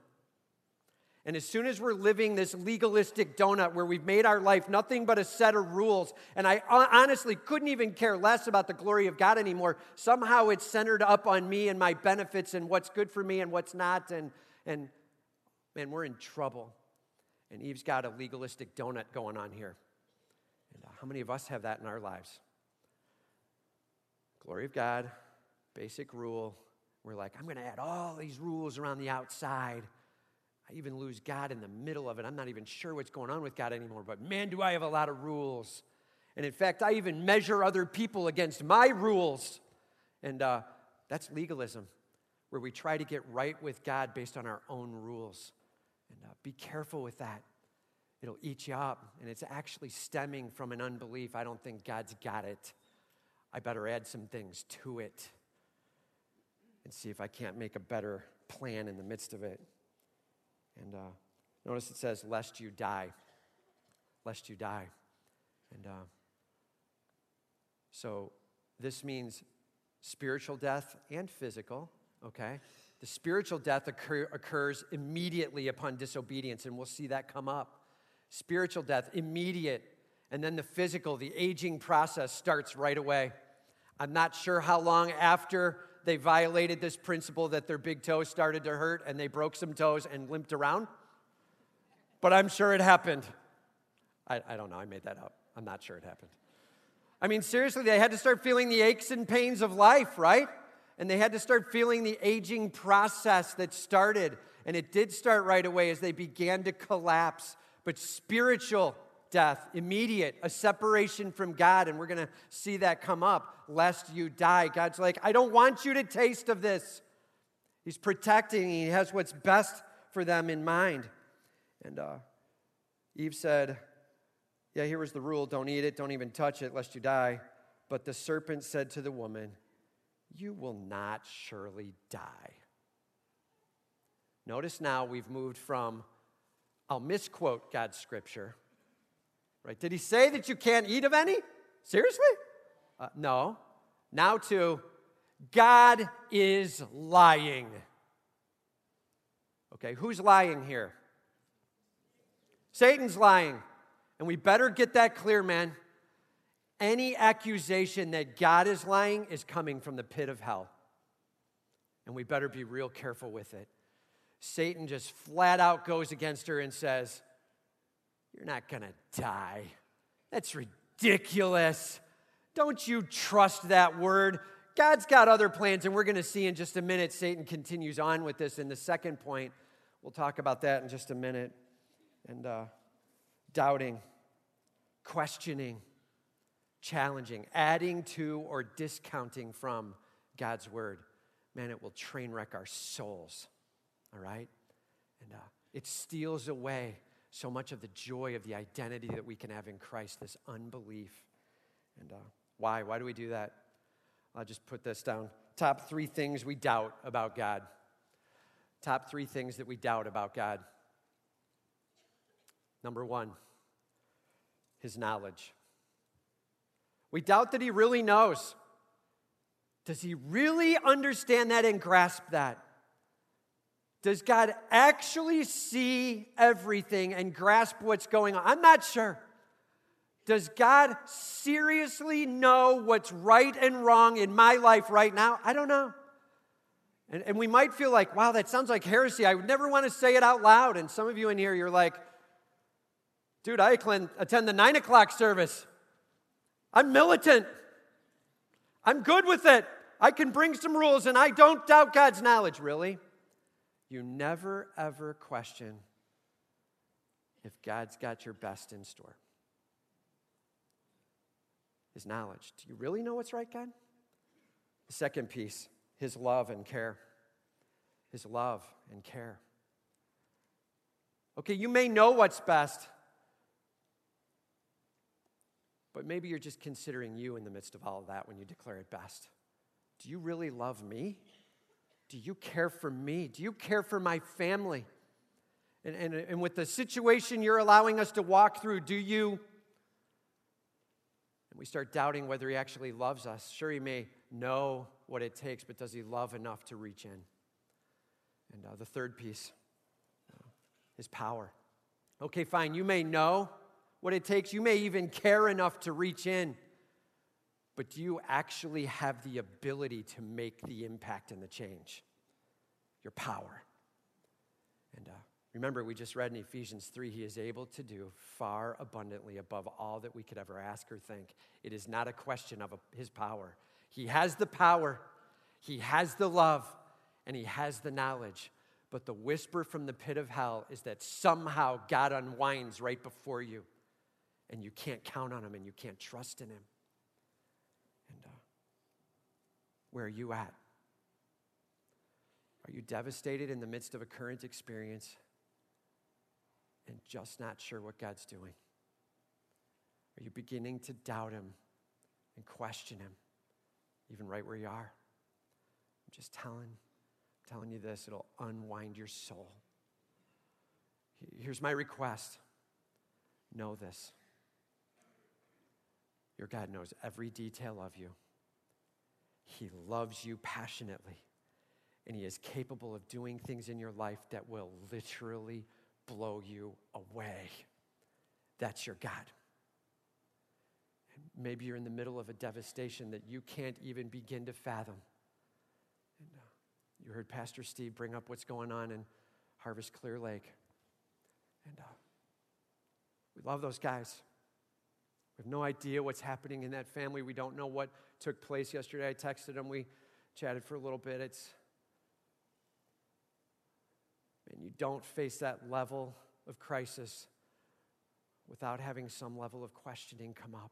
[1.25, 5.05] And as soon as we're living this legalistic donut where we've made our life nothing
[5.05, 9.07] but a set of rules, and I honestly couldn't even care less about the glory
[9.07, 13.09] of God anymore, somehow it's centered up on me and my benefits and what's good
[13.09, 14.31] for me and what's not, and,
[14.65, 14.89] and
[15.77, 16.73] man, we're in trouble.
[17.51, 19.77] And Eve's got a legalistic donut going on here.
[21.03, 22.39] How many of us have that in our lives?
[24.45, 25.11] Glory of God,
[25.73, 26.55] basic rule.
[27.03, 29.83] We're like, I'm going to add all these rules around the outside.
[30.71, 32.25] I even lose God in the middle of it.
[32.25, 34.81] I'm not even sure what's going on with God anymore, but man, do I have
[34.81, 35.83] a lot of rules.
[36.37, 39.59] And in fact, I even measure other people against my rules.
[40.23, 40.61] And uh,
[41.09, 41.85] that's legalism,
[42.49, 45.51] where we try to get right with God based on our own rules.
[46.09, 47.41] And uh, be careful with that
[48.23, 49.13] it'll eat you up.
[49.19, 51.35] And it's actually stemming from an unbelief.
[51.35, 52.73] I don't think God's got it.
[53.53, 55.29] I better add some things to it
[56.85, 59.59] and see if I can't make a better plan in the midst of it.
[60.81, 61.11] And uh,
[61.65, 63.09] notice it says, lest you die.
[64.25, 64.87] Lest you die.
[65.75, 66.05] And uh,
[67.91, 68.31] so
[68.79, 69.43] this means
[70.01, 71.91] spiritual death and physical,
[72.25, 72.61] okay?
[73.01, 77.82] The spiritual death occur, occurs immediately upon disobedience, and we'll see that come up
[78.33, 79.83] spiritual death, immediate.
[80.31, 83.31] And then the physical, the aging process starts right away.
[83.99, 88.63] I'm not sure how long after they violated this principle that their big toe started
[88.63, 90.87] to hurt and they broke some toes and limped around,
[92.21, 93.23] but I'm sure it happened.
[94.27, 95.35] I, I don't know, I made that up.
[95.55, 96.31] I'm not sure it happened.
[97.21, 100.47] I mean, seriously, they had to start feeling the aches and pains of life, right?
[100.97, 104.37] And they had to start feeling the aging process that started.
[104.65, 107.55] And it did start right away as they began to collapse.
[107.85, 108.95] But spiritual
[109.33, 111.87] death, immediate, a separation from God.
[111.87, 114.69] And we're going to see that come up, lest you die.
[114.69, 117.01] God's like, I don't want you to taste of this.
[117.83, 121.09] He's protecting, He has what's best for them in mind.
[121.83, 122.15] And uh,
[123.17, 123.77] Eve said,
[124.75, 127.41] Yeah, here was the rule don't eat it, don't even touch it, lest you die.
[127.89, 129.51] But the serpent said to the woman,
[130.35, 132.53] You will not surely die.
[134.45, 136.03] Notice now we've moved from,
[136.89, 138.55] I'll misquote God's scripture,
[139.63, 139.79] right?
[139.79, 141.37] Did he say that you can't eat of any?
[141.83, 142.25] Seriously?
[142.99, 143.57] Uh, no.
[144.11, 144.81] Now to,
[145.51, 147.67] God is lying.
[149.75, 150.93] Okay, who's lying here?
[152.71, 153.61] Satan's lying.
[154.19, 155.73] And we better get that clear, man.
[156.79, 160.69] Any accusation that God is lying is coming from the pit of hell.
[162.05, 163.67] And we better be real careful with it.
[164.45, 167.21] Satan just flat out goes against her and says,
[168.35, 169.63] You're not going to die.
[170.33, 172.01] That's ridiculous.
[172.53, 174.39] Don't you trust that word?
[174.75, 177.13] God's got other plans, and we're going to see in just a minute.
[177.13, 179.53] Satan continues on with this in the second point.
[180.01, 181.53] We'll talk about that in just a minute.
[182.27, 182.65] And uh,
[183.53, 183.99] doubting,
[185.05, 185.77] questioning,
[186.81, 189.93] challenging, adding to or discounting from
[190.35, 190.99] God's word.
[191.55, 193.47] Man, it will train wreck our souls
[194.13, 194.47] all right?
[195.21, 196.99] And uh, it steals away
[197.29, 200.37] so much of the joy of the identity that we can have in Christ, this
[200.47, 201.11] unbelief.
[201.99, 202.15] And uh,
[202.57, 202.83] why?
[202.83, 203.53] Why do we do that?
[204.35, 205.29] I'll just put this down.
[205.55, 207.63] Top three things we doubt about God.
[208.81, 210.59] Top three things that we doubt about God.
[212.83, 213.31] Number one,
[214.79, 215.53] his knowledge.
[217.11, 218.55] We doubt that he really knows.
[219.85, 222.63] Does he really understand that and grasp that?
[224.03, 228.43] Does God actually see everything and grasp what's going on?
[228.45, 229.17] I'm not sure.
[230.25, 235.39] Does God seriously know what's right and wrong in my life right now?
[235.45, 235.93] I don't know.
[237.09, 239.25] And, and we might feel like, wow, that sounds like heresy.
[239.25, 240.75] I would never want to say it out loud.
[240.75, 241.95] And some of you in here, you're like,
[243.43, 245.65] dude, I attend the nine o'clock service.
[246.73, 247.45] I'm militant.
[248.83, 249.65] I'm good with it.
[250.01, 252.97] I can bring some rules and I don't doubt God's knowledge, really
[253.93, 255.75] you never ever question
[257.43, 259.15] if God's got your best in store.
[261.93, 262.53] His knowledge.
[262.57, 263.67] Do you really know what's right, God?
[264.87, 266.97] The second piece, his love and care.
[268.11, 269.39] His love and care.
[271.37, 272.87] Okay, you may know what's best,
[275.93, 278.45] but maybe you're just considering you in the midst of all of that when you
[278.45, 279.29] declare it best.
[280.03, 281.17] Do you really love me?
[282.13, 283.27] Do you care for me?
[283.27, 284.85] Do you care for my family?
[285.83, 289.31] And, and, and with the situation you're allowing us to walk through, do you?
[291.49, 293.49] And we start doubting whether he actually loves us.
[293.49, 297.19] Sure, he may know what it takes, but does he love enough to reach in?
[298.53, 299.51] And uh, the third piece
[300.35, 300.45] uh,
[300.99, 301.51] is power.
[302.21, 303.49] Okay, fine, you may know
[304.01, 306.55] what it takes, you may even care enough to reach in.
[307.75, 312.03] But do you actually have the ability to make the impact and the change?
[313.03, 313.63] Your power.
[314.95, 315.11] And uh,
[315.53, 319.67] remember, we just read in Ephesians 3 He is able to do far abundantly above
[319.79, 321.33] all that we could ever ask or think.
[321.63, 323.55] It is not a question of a, His power.
[323.89, 324.99] He has the power,
[325.59, 326.65] He has the love,
[327.25, 328.51] and He has the knowledge.
[328.91, 333.41] But the whisper from the pit of hell is that somehow God unwinds right before
[333.41, 333.63] you,
[334.51, 336.59] and you can't count on Him and you can't trust in Him.
[339.93, 340.51] Where are you at?
[342.67, 345.15] Are you devastated in the midst of a current experience
[346.87, 348.53] and just not sure what God's doing?
[350.19, 351.53] Are you beginning to doubt Him
[352.35, 353.11] and question Him,
[354.11, 354.91] even right where you are?
[354.91, 356.69] I'm just telling,
[357.47, 359.53] telling you this, it'll unwind your soul.
[361.39, 362.39] Here's my request
[363.55, 364.11] know this.
[366.39, 368.09] Your God knows every detail of you.
[369.45, 371.23] He loves you passionately,
[372.07, 375.67] and He is capable of doing things in your life that will literally
[376.07, 377.49] blow you away.
[378.59, 379.11] That's your God.
[381.37, 384.95] Maybe you're in the middle of a devastation that you can't even begin to fathom.
[386.19, 389.05] And, uh, you heard Pastor Steve bring up what's going on in
[389.57, 390.51] Harvest Clear Lake.
[391.65, 391.95] And uh,
[393.35, 394.21] we love those guys.
[395.37, 397.21] We have no idea what's happening in that family.
[397.21, 399.09] We don't know what took place yesterday.
[399.09, 399.67] I texted them.
[399.67, 399.87] We
[400.35, 401.21] chatted for a little bit.
[401.21, 401.49] It's,
[404.47, 406.15] man, you don't face that level
[406.47, 407.27] of crisis
[408.47, 410.71] without having some level of questioning come up.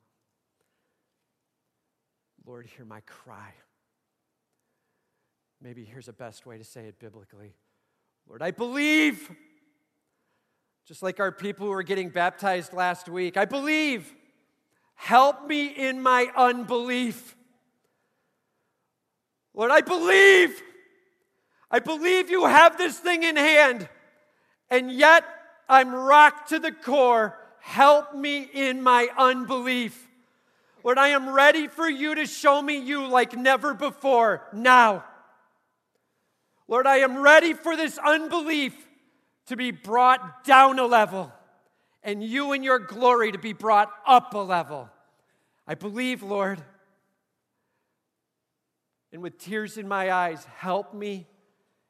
[2.46, 3.54] Lord, hear my cry.
[5.62, 7.54] Maybe here's a best way to say it biblically
[8.28, 9.32] Lord, I believe.
[10.88, 14.14] Just like our people who were getting baptized last week, I believe.
[15.02, 17.36] Help me in my unbelief.
[19.56, 20.62] Lord, I believe.
[21.72, 23.90] I believe you have this thing in hand,
[24.70, 25.26] and yet
[25.68, 27.36] I'm rocked to the core.
[27.62, 30.08] Help me in my unbelief.
[30.84, 35.04] Lord, I am ready for you to show me you like never before now.
[36.68, 38.76] Lord, I am ready for this unbelief
[39.48, 41.34] to be brought down a level
[42.04, 44.90] and you and your glory to be brought up a level.
[45.68, 46.64] I believe, Lord.
[49.12, 51.28] And with tears in my eyes, help me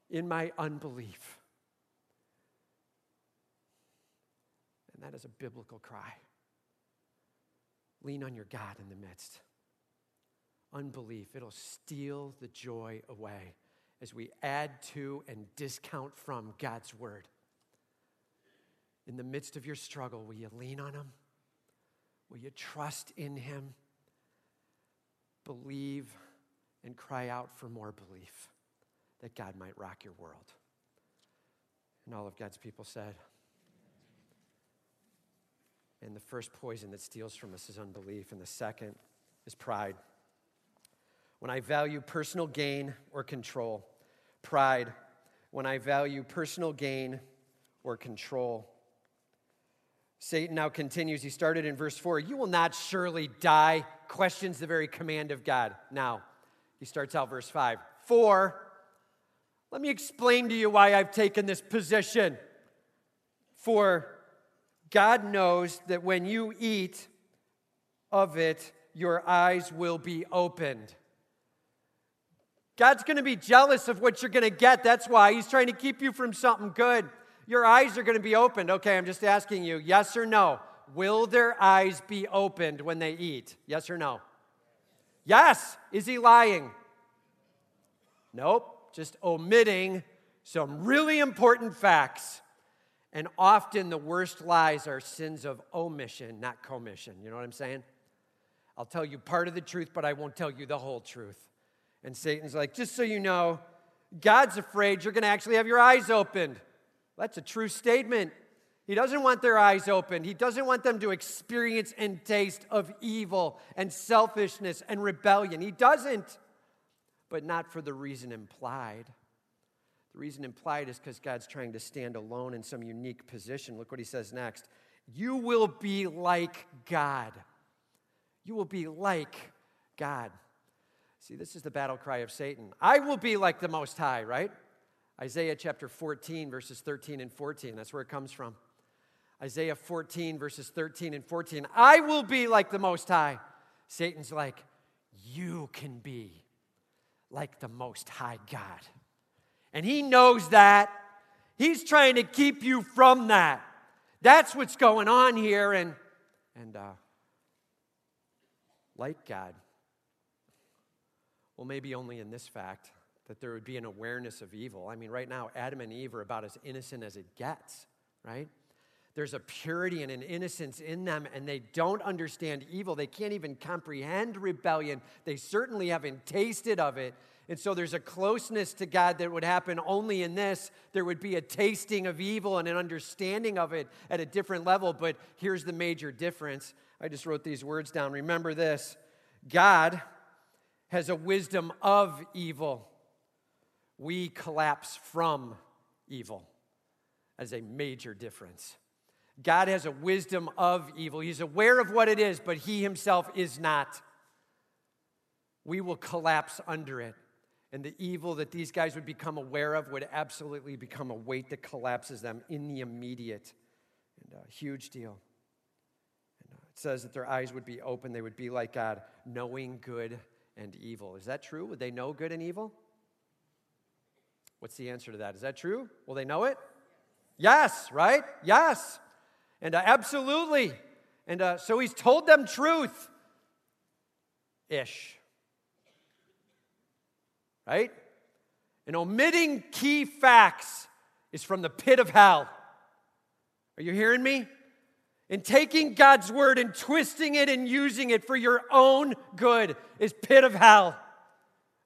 [0.10, 1.39] in my unbelief.
[4.93, 6.13] And that is a biblical cry.
[8.04, 9.39] Lean on your God in the midst.
[10.74, 13.56] Unbelief, it'll steal the joy away
[14.02, 17.28] as we add to and discount from God's word.
[19.08, 21.12] In the midst of your struggle, will you lean on Him?
[22.30, 23.74] Will you trust in Him?
[25.46, 26.08] Believe
[26.86, 28.48] and cry out for more belief
[29.22, 30.54] that God might rock your world.
[32.06, 33.16] And all of God's people said,
[36.04, 38.96] and the first poison that steals from us is unbelief, and the second
[39.46, 39.96] is pride.
[41.40, 43.86] When I value personal gain or control,
[44.42, 44.92] pride.
[45.52, 47.20] When I value personal gain
[47.84, 48.68] or control.
[50.24, 51.24] Satan now continues.
[51.24, 55.44] He started in verse 4 You will not surely die, questions the very command of
[55.44, 55.76] God.
[55.92, 56.22] Now,
[56.80, 58.56] he starts out verse 5 For,
[59.72, 62.38] let me explain to you why I've taken this position.
[63.56, 64.06] For
[64.92, 67.08] God knows that when you eat
[68.12, 70.94] of it, your eyes will be opened.
[72.78, 74.84] God's going to be jealous of what you're going to get.
[74.84, 77.10] That's why He's trying to keep you from something good.
[77.47, 78.69] Your eyes are going to be opened.
[78.69, 80.60] Okay, I'm just asking you yes or no?
[80.93, 83.56] Will their eyes be opened when they eat?
[83.65, 84.21] Yes or no?
[85.25, 85.77] Yes.
[85.91, 86.71] Is he lying?
[88.34, 90.04] Nope, just omitting
[90.43, 92.41] some really important facts.
[93.13, 97.15] And often the worst lies are sins of omission, not commission.
[97.21, 97.84] You know what I'm saying?
[98.77, 101.39] I'll tell you part of the truth, but I won't tell you the whole truth.
[102.04, 103.60] And Satan's like, just so you know,
[104.19, 106.60] God's afraid you're going to actually have your eyes opened.
[107.22, 108.34] That's a true statement.
[108.88, 110.24] He doesn't want their eyes open.
[110.24, 115.62] He doesn't want them to experience and taste of evil and selfishness and rebellion.
[115.62, 116.40] He doesn't,
[117.30, 119.06] but not for the reason implied.
[120.14, 123.78] The reason implied is because God's trying to stand alone in some unique position.
[123.78, 124.68] Look what he says next.
[125.14, 127.34] You will be like God.
[128.46, 129.36] You will be like
[129.96, 130.32] God.
[131.20, 132.74] See, this is the battle cry of Satan.
[132.82, 134.52] I will be like the Most High, right?
[135.22, 137.76] Isaiah chapter 14, verses 13 and 14.
[137.76, 138.56] That's where it comes from.
[139.42, 141.68] Isaiah 14, verses 13 and 14.
[141.76, 143.40] I will be like the Most High.
[143.88, 144.64] Satan's like,
[145.24, 146.32] You can be
[147.30, 148.82] like the Most High God.
[149.74, 150.90] And he knows that.
[151.56, 153.64] He's trying to keep you from that.
[154.24, 155.72] That's what's going on here.
[155.72, 155.94] And,
[156.60, 156.94] and uh,
[158.98, 159.54] like God,
[161.58, 162.92] well, maybe only in this fact
[163.32, 164.89] that there would be an awareness of evil.
[164.89, 167.86] I mean, right now, Adam and Eve are about as innocent as it gets,
[168.25, 168.50] right?
[169.15, 172.94] There's a purity and an innocence in them, and they don't understand evil.
[172.94, 175.02] They can't even comprehend rebellion.
[175.23, 177.13] They certainly haven't tasted of it.
[177.48, 180.69] And so there's a closeness to God that would happen only in this.
[180.92, 184.65] There would be a tasting of evil and an understanding of it at a different
[184.65, 184.92] level.
[184.92, 186.73] But here's the major difference.
[187.00, 188.12] I just wrote these words down.
[188.12, 188.98] Remember this
[189.48, 190.02] God
[190.90, 192.90] has a wisdom of evil.
[194.02, 195.54] We collapse from
[196.08, 196.41] evil
[197.37, 198.75] as a major difference.
[199.43, 201.19] God has a wisdom of evil.
[201.19, 204.02] He's aware of what it is, but he himself is not.
[205.65, 207.13] We will collapse under it.
[207.71, 211.52] And the evil that these guys would become aware of would absolutely become a weight
[211.52, 213.54] that collapses them in the immediate.
[214.23, 215.19] And a huge deal.
[216.49, 219.04] And uh, It says that their eyes would be open, they would be like God,
[219.27, 220.17] knowing good
[220.58, 221.17] and evil.
[221.17, 221.67] Is that true?
[221.67, 222.73] Would they know good and evil?
[224.62, 225.34] What's the answer to that?
[225.34, 225.90] Is that true?
[226.06, 226.56] Will they know it?
[227.36, 228.24] Yes, right?
[228.44, 229.00] Yes.
[229.60, 230.72] And uh, absolutely.
[231.26, 233.10] And uh, so he's told them truth
[234.70, 235.18] ish.
[237.66, 237.92] Right?
[238.86, 240.88] And omitting key facts
[241.32, 242.48] is from the pit of hell.
[243.80, 244.48] Are you hearing me?
[245.28, 250.14] And taking God's word and twisting it and using it for your own good is
[250.14, 250.96] pit of hell.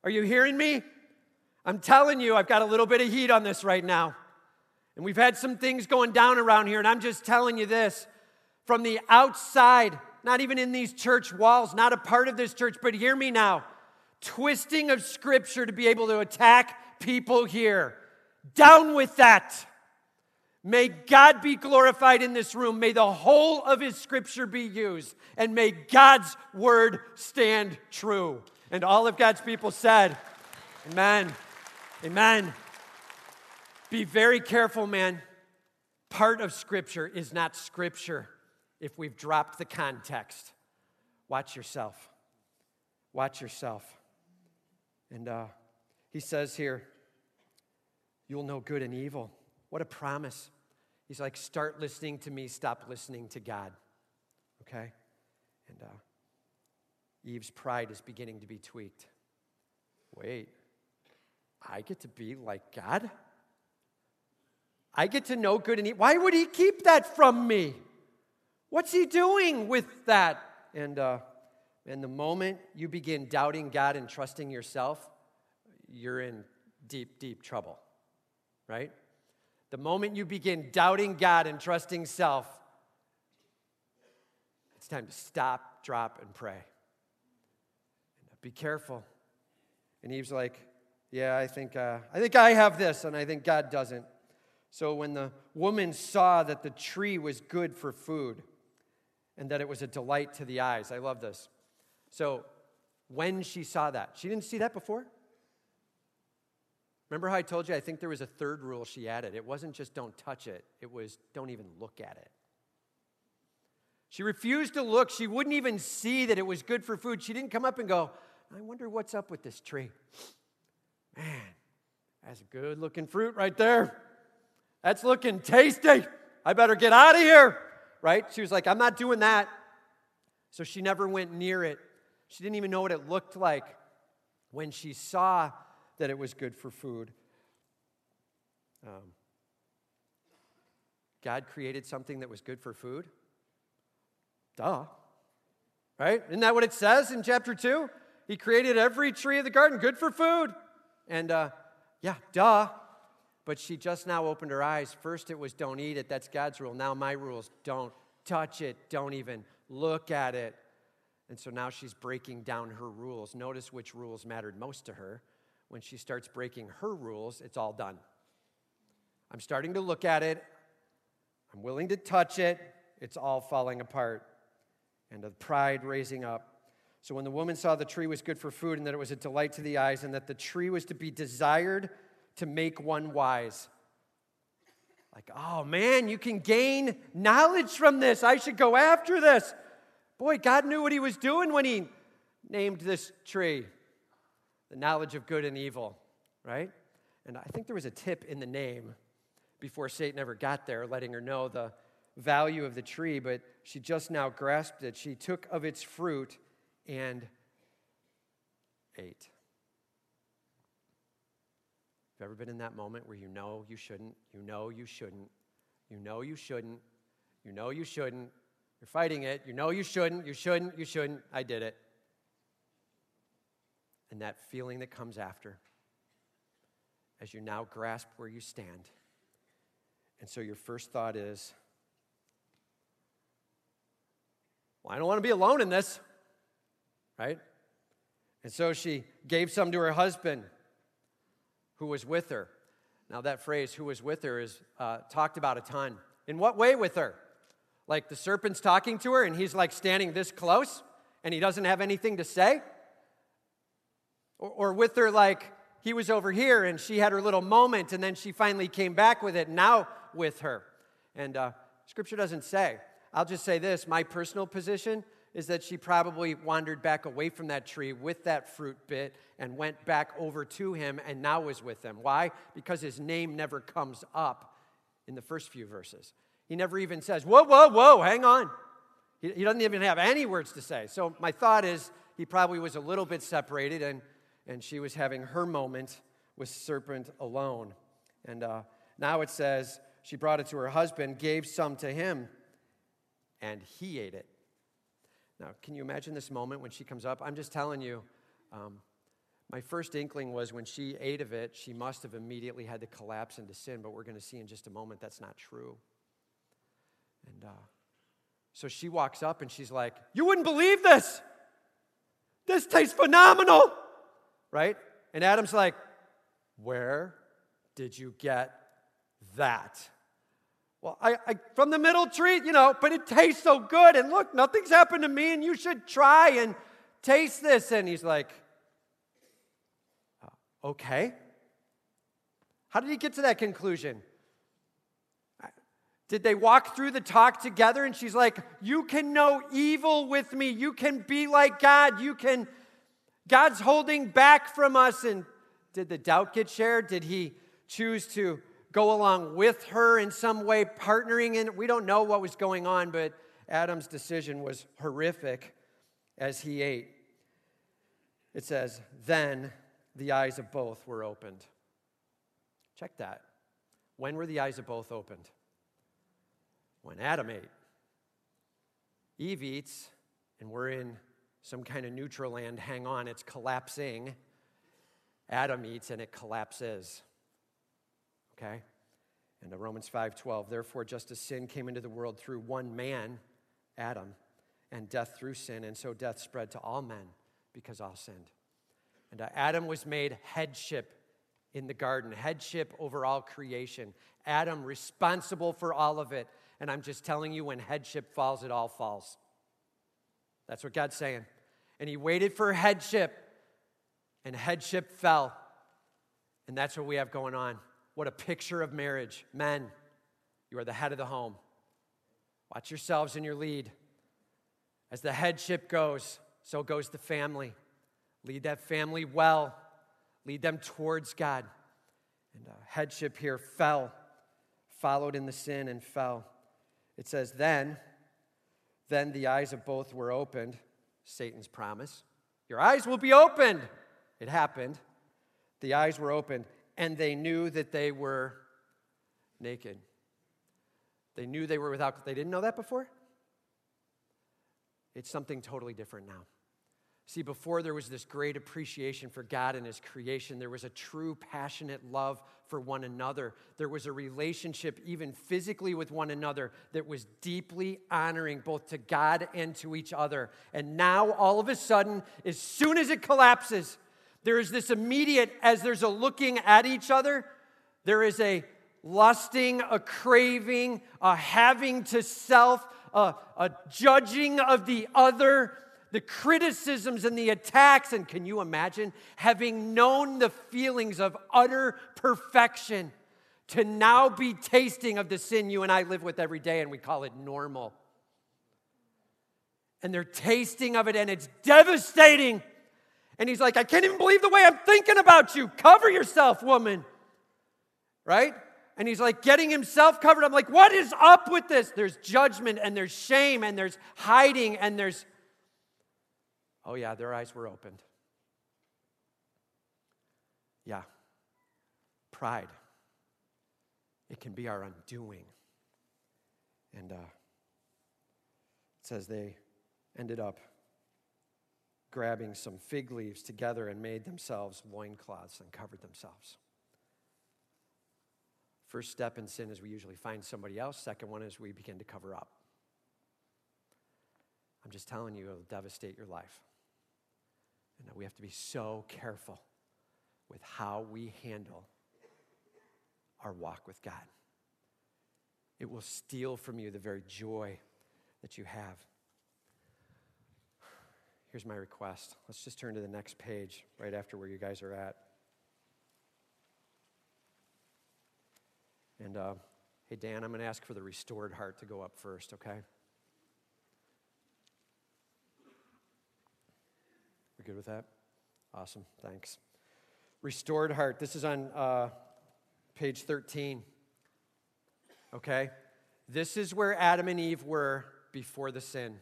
[0.04, 0.84] Are you hearing me?
[1.66, 4.16] I'm telling you, I've got a little bit of heat on this right now.
[4.96, 8.08] And we've had some things going down around here, and I'm just telling you this
[8.66, 12.78] from the outside, not even in these church walls, not a part of this church,
[12.82, 13.64] but hear me now.
[14.22, 17.96] Twisting of scripture to be able to attack people here.
[18.54, 19.66] Down with that.
[20.64, 22.80] May God be glorified in this room.
[22.80, 25.16] May the whole of his scripture be used.
[25.38, 28.42] And may God's word stand true.
[28.72, 30.18] And all of God's people said,
[30.92, 31.32] Amen.
[32.04, 32.54] Amen.
[33.90, 35.22] Be very careful, man.
[36.10, 38.30] Part of Scripture is not Scripture
[38.80, 40.52] if we've dropped the context.
[41.30, 42.10] Watch yourself.
[43.14, 43.86] Watch yourself.
[45.10, 45.46] And uh,
[46.12, 46.84] he says here,
[48.28, 49.32] You'll know good and evil.
[49.70, 50.50] What a promise.
[51.08, 53.72] He's like, Start listening to me, stop listening to God.
[54.62, 54.92] Okay?
[55.70, 55.98] And uh,
[57.24, 59.06] Eve's pride is beginning to be tweaked.
[60.16, 60.50] Wait,
[61.70, 63.10] I get to be like God?
[64.94, 66.00] I get to know good and evil.
[66.00, 67.76] Why would he keep that from me?
[68.70, 70.42] What's he doing with that?
[70.74, 71.20] And, uh,
[71.86, 75.10] and the moment you begin doubting God and trusting yourself,
[75.92, 76.44] you're in
[76.88, 77.78] deep, deep trouble,
[78.68, 78.92] right?
[79.72, 82.48] The moment you begin doubting God and trusting self,
[84.76, 86.64] it's time to stop, drop, and pray.
[88.42, 89.04] Be careful.
[90.04, 90.62] And Eve's like,
[91.12, 94.06] yeah, I think, uh, I think I have this, and I think God doesn't.
[94.70, 98.44] So when the woman saw that the tree was good for food
[99.38, 101.48] and that it was a delight to the eyes, I love this.
[102.10, 102.46] So
[103.08, 105.06] when she saw that, she didn't see that before?
[107.10, 109.36] Remember how I told you I think there was a third rule she added?
[109.36, 112.30] It wasn't just don't touch it, it was don't even look at it.
[114.10, 115.10] She refused to look.
[115.10, 117.22] She wouldn't even see that it was good for food.
[117.22, 118.12] She didn't come up and go,
[118.56, 119.92] I wonder what's up with this tree.
[121.18, 121.26] Man,
[122.26, 123.96] that's a good looking fruit right there.
[124.84, 126.06] That's looking tasty.
[126.46, 127.58] I better get out of here.
[128.02, 128.26] Right?
[128.32, 129.48] She was like, I'm not doing that.
[130.52, 131.80] So she never went near it.
[132.28, 133.66] She didn't even know what it looked like
[134.52, 135.52] when she saw
[135.98, 137.12] that it was good for food.
[138.86, 139.14] Um,
[141.24, 143.06] God created something that was good for food?
[144.58, 144.86] Duh.
[145.98, 146.22] Right?
[146.30, 147.90] Isn't that what it says in chapter 2?
[148.28, 150.54] He created every tree of the garden good for food.
[151.08, 151.50] And uh,
[152.02, 152.70] yeah, duh.
[153.46, 154.96] But she just now opened her eyes.
[155.02, 156.10] First, it was don't eat it.
[156.10, 156.74] That's God's rule.
[156.74, 157.94] Now, my rules don't
[158.26, 158.76] touch it.
[158.90, 160.56] Don't even look at it.
[161.30, 163.36] And so now she's breaking down her rules.
[163.36, 165.22] Notice which rules mattered most to her.
[165.70, 167.98] When she starts breaking her rules, it's all done.
[169.32, 170.44] I'm starting to look at it.
[171.54, 172.60] I'm willing to touch it.
[173.02, 174.24] It's all falling apart.
[175.12, 176.55] And the pride raising up.
[177.06, 179.12] So when the woman saw the tree was good for food and that it was
[179.12, 181.92] a delight to the eyes and that the tree was to be desired
[182.38, 183.70] to make one wise.
[185.14, 188.24] Like, oh man, you can gain knowledge from this.
[188.24, 189.54] I should go after this.
[190.18, 191.88] Boy, God knew what he was doing when he
[192.50, 193.68] named this tree
[194.72, 195.96] the knowledge of good and evil,
[196.44, 196.72] right?
[197.28, 198.96] And I think there was a tip in the name
[199.60, 201.72] before Satan ever got there, letting her know the
[202.18, 204.98] value of the tree, but she just now grasped it.
[204.98, 206.40] She took of its fruit
[206.88, 207.26] and
[208.98, 209.30] ate.
[212.18, 214.86] Have you ever been in that moment where you know you shouldn't, you know you
[214.86, 215.30] shouldn't,
[215.90, 216.80] you know you shouldn't,
[217.44, 218.30] you know you shouldn't,
[218.80, 221.76] you're fighting it, you know you shouldn't, you shouldn't, you shouldn't, I did it.
[224.12, 225.58] And that feeling that comes after
[227.22, 228.90] as you now grasp where you stand.
[230.22, 231.54] And so your first thought is,
[234.84, 236.00] well, I don't want to be alone in this
[237.18, 237.40] right?
[238.44, 240.44] And so she gave some to her husband
[241.76, 242.48] who was with her.
[243.10, 245.98] Now, that phrase, who was with her, is uh, talked about a ton.
[246.28, 247.16] In what way with her?
[247.88, 250.82] Like the serpent's talking to her and he's like standing this close
[251.24, 252.62] and he doesn't have anything to say?
[254.40, 255.52] Or, or with her, like
[255.84, 258.94] he was over here and she had her little moment and then she finally came
[258.94, 260.64] back with it, now with her.
[261.16, 261.52] And uh,
[261.86, 262.78] scripture doesn't say.
[263.14, 265.04] I'll just say this my personal position
[265.36, 269.58] is that she probably wandered back away from that tree with that fruit bit and
[269.58, 271.98] went back over to him and now was with him.
[272.02, 272.32] Why?
[272.56, 274.56] Because his name never comes up
[275.10, 276.14] in the first few verses.
[276.48, 278.50] He never even says, Whoa, whoa, whoa, hang on.
[279.22, 280.88] He, he doesn't even have any words to say.
[280.90, 284.02] So my thought is he probably was a little bit separated and,
[284.48, 286.00] and she was having her moment
[286.38, 287.74] with serpent alone.
[288.26, 288.62] And uh,
[288.98, 292.30] now it says she brought it to her husband, gave some to him,
[293.42, 294.28] and he ate it.
[295.40, 297.22] Now, can you imagine this moment when she comes up?
[297.24, 298.04] I'm just telling you,
[298.54, 298.80] um,
[299.52, 302.88] my first inkling was when she ate of it, she must have immediately had to
[302.88, 305.78] collapse into sin, but we're going to see in just a moment that's not true.
[307.28, 307.64] And uh,
[308.54, 311.22] so she walks up and she's like, You wouldn't believe this!
[312.48, 313.72] This tastes phenomenal!
[314.52, 314.78] Right?
[315.14, 315.76] And Adam's like,
[316.62, 317.16] Where
[317.76, 318.52] did you get
[319.36, 319.78] that?
[320.86, 323.96] Well, I, I, from the middle tree, you know, but it tastes so good.
[323.96, 326.54] And look, nothing's happened to me, and you should try and
[327.02, 327.72] taste this.
[327.72, 328.30] And he's like,
[330.24, 331.14] uh, okay.
[332.70, 334.04] How did he get to that conclusion?
[336.08, 337.84] Did they walk through the talk together?
[337.84, 340.50] And she's like, You can know evil with me.
[340.50, 342.00] You can be like God.
[342.00, 342.48] You can,
[343.28, 345.04] God's holding back from us.
[345.04, 345.26] And
[345.74, 346.86] did the doubt get shared?
[346.86, 347.34] Did he
[347.68, 348.40] choose to
[348.76, 351.56] go along with her in some way, partnering in.
[351.56, 353.14] We don't know what was going on, but
[353.48, 355.56] Adam's decision was horrific
[356.18, 356.90] as he ate.
[358.34, 359.54] It says, Then
[359.96, 361.46] the eyes of both were opened.
[362.78, 363.22] Check that.
[363.96, 365.30] When were the eyes of both opened?
[366.82, 367.50] When Adam ate.
[369.18, 369.90] Eve eats,
[370.42, 370.98] and we're in
[371.42, 372.60] some kind of neutral land.
[372.60, 374.16] Hang on, it's collapsing.
[375.30, 377.04] Adam eats, and it collapses
[378.38, 378.62] okay?
[379.42, 383.20] And Romans 5:12, therefore just as sin came into the world through one man,
[383.78, 384.16] Adam,
[384.72, 387.08] and death through sin, and so death spread to all men
[387.54, 388.32] because all sinned.
[389.12, 390.92] And uh, Adam was made headship
[391.54, 393.94] in the garden, headship over all creation.
[394.26, 396.28] Adam responsible for all of it.
[396.60, 399.18] And I'm just telling you, when headship falls, it all falls.
[400.48, 401.26] That's what God's saying.
[401.80, 403.14] And he waited for headship,
[404.24, 405.36] and headship fell.
[406.48, 407.58] And that's what we have going on.
[407.96, 409.26] What a picture of marriage.
[409.34, 409.72] Men,
[410.52, 411.36] you are the head of the home.
[412.54, 413.72] Watch yourselves in your lead.
[414.92, 417.54] As the headship goes, so goes the family.
[418.24, 419.56] Lead that family well,
[420.26, 421.46] lead them towards God.
[422.36, 423.92] And uh, headship here fell,
[424.80, 426.26] followed in the sin and fell.
[426.98, 427.78] It says, then,
[428.90, 430.58] then the eyes of both were opened.
[431.04, 432.04] Satan's promise.
[432.50, 433.62] Your eyes will be opened.
[434.20, 434.78] It happened.
[435.62, 436.46] The eyes were opened,
[436.78, 438.34] and they knew that they were
[439.40, 439.78] naked.
[441.16, 442.88] They knew they were without, they didn't know that before?
[444.96, 446.24] It's something totally different now.
[447.08, 450.70] See, before there was this great appreciation for God and His creation, there was a
[450.70, 453.36] true, passionate love for one another.
[453.58, 458.80] There was a relationship, even physically, with one another that was deeply honoring both to
[458.80, 460.32] God and to each other.
[460.52, 463.78] And now, all of a sudden, as soon as it collapses,
[464.26, 467.26] there is this immediate, as there's a looking at each other,
[467.86, 468.44] there is a
[468.82, 475.54] lusting, a craving, a having to self, a, a judging of the other,
[475.92, 477.94] the criticisms and the attacks.
[477.94, 482.92] And can you imagine having known the feelings of utter perfection
[483.50, 486.72] to now be tasting of the sin you and I live with every day and
[486.72, 487.74] we call it normal?
[489.84, 492.42] And they're tasting of it and it's devastating.
[493.18, 495.48] And he's like, I can't even believe the way I'm thinking about you.
[495.48, 496.84] Cover yourself, woman.
[498.06, 498.34] Right?
[498.78, 500.24] And he's like getting himself covered.
[500.24, 501.72] I'm like, what is up with this?
[501.76, 505.06] There's judgment and there's shame and there's hiding and there's.
[506.66, 507.82] Oh, yeah, their eyes were opened.
[510.66, 510.82] Yeah.
[512.12, 512.50] Pride.
[514.10, 515.26] It can be our undoing.
[516.78, 519.36] And uh, it says they
[519.98, 520.38] ended up
[521.96, 526.36] grabbing some fig leaves together and made themselves loincloths and covered themselves.
[528.68, 530.78] First step in sin is we usually find somebody else.
[530.78, 532.28] Second one is we begin to cover up.
[534.66, 536.42] I'm just telling you, it'll devastate your life.
[537.80, 539.40] And we have to be so careful
[540.30, 541.64] with how we handle
[543.24, 543.94] our walk with God.
[545.62, 547.58] It will steal from you the very joy
[548.22, 548.76] that you have.
[551.36, 552.16] Here's my request.
[552.30, 554.96] Let's just turn to the next page right after where you guys are at.
[559.04, 559.34] And uh,
[559.90, 562.60] hey, Dan, I'm going to ask for the restored heart to go up first, okay?
[567.38, 567.84] We good with that?
[568.54, 569.38] Awesome, thanks.
[570.22, 571.00] Restored heart.
[571.02, 571.90] This is on uh,
[572.76, 573.62] page 13.
[575.14, 575.50] Okay?
[576.08, 577.84] This is where Adam and Eve were
[578.14, 579.00] before the sin.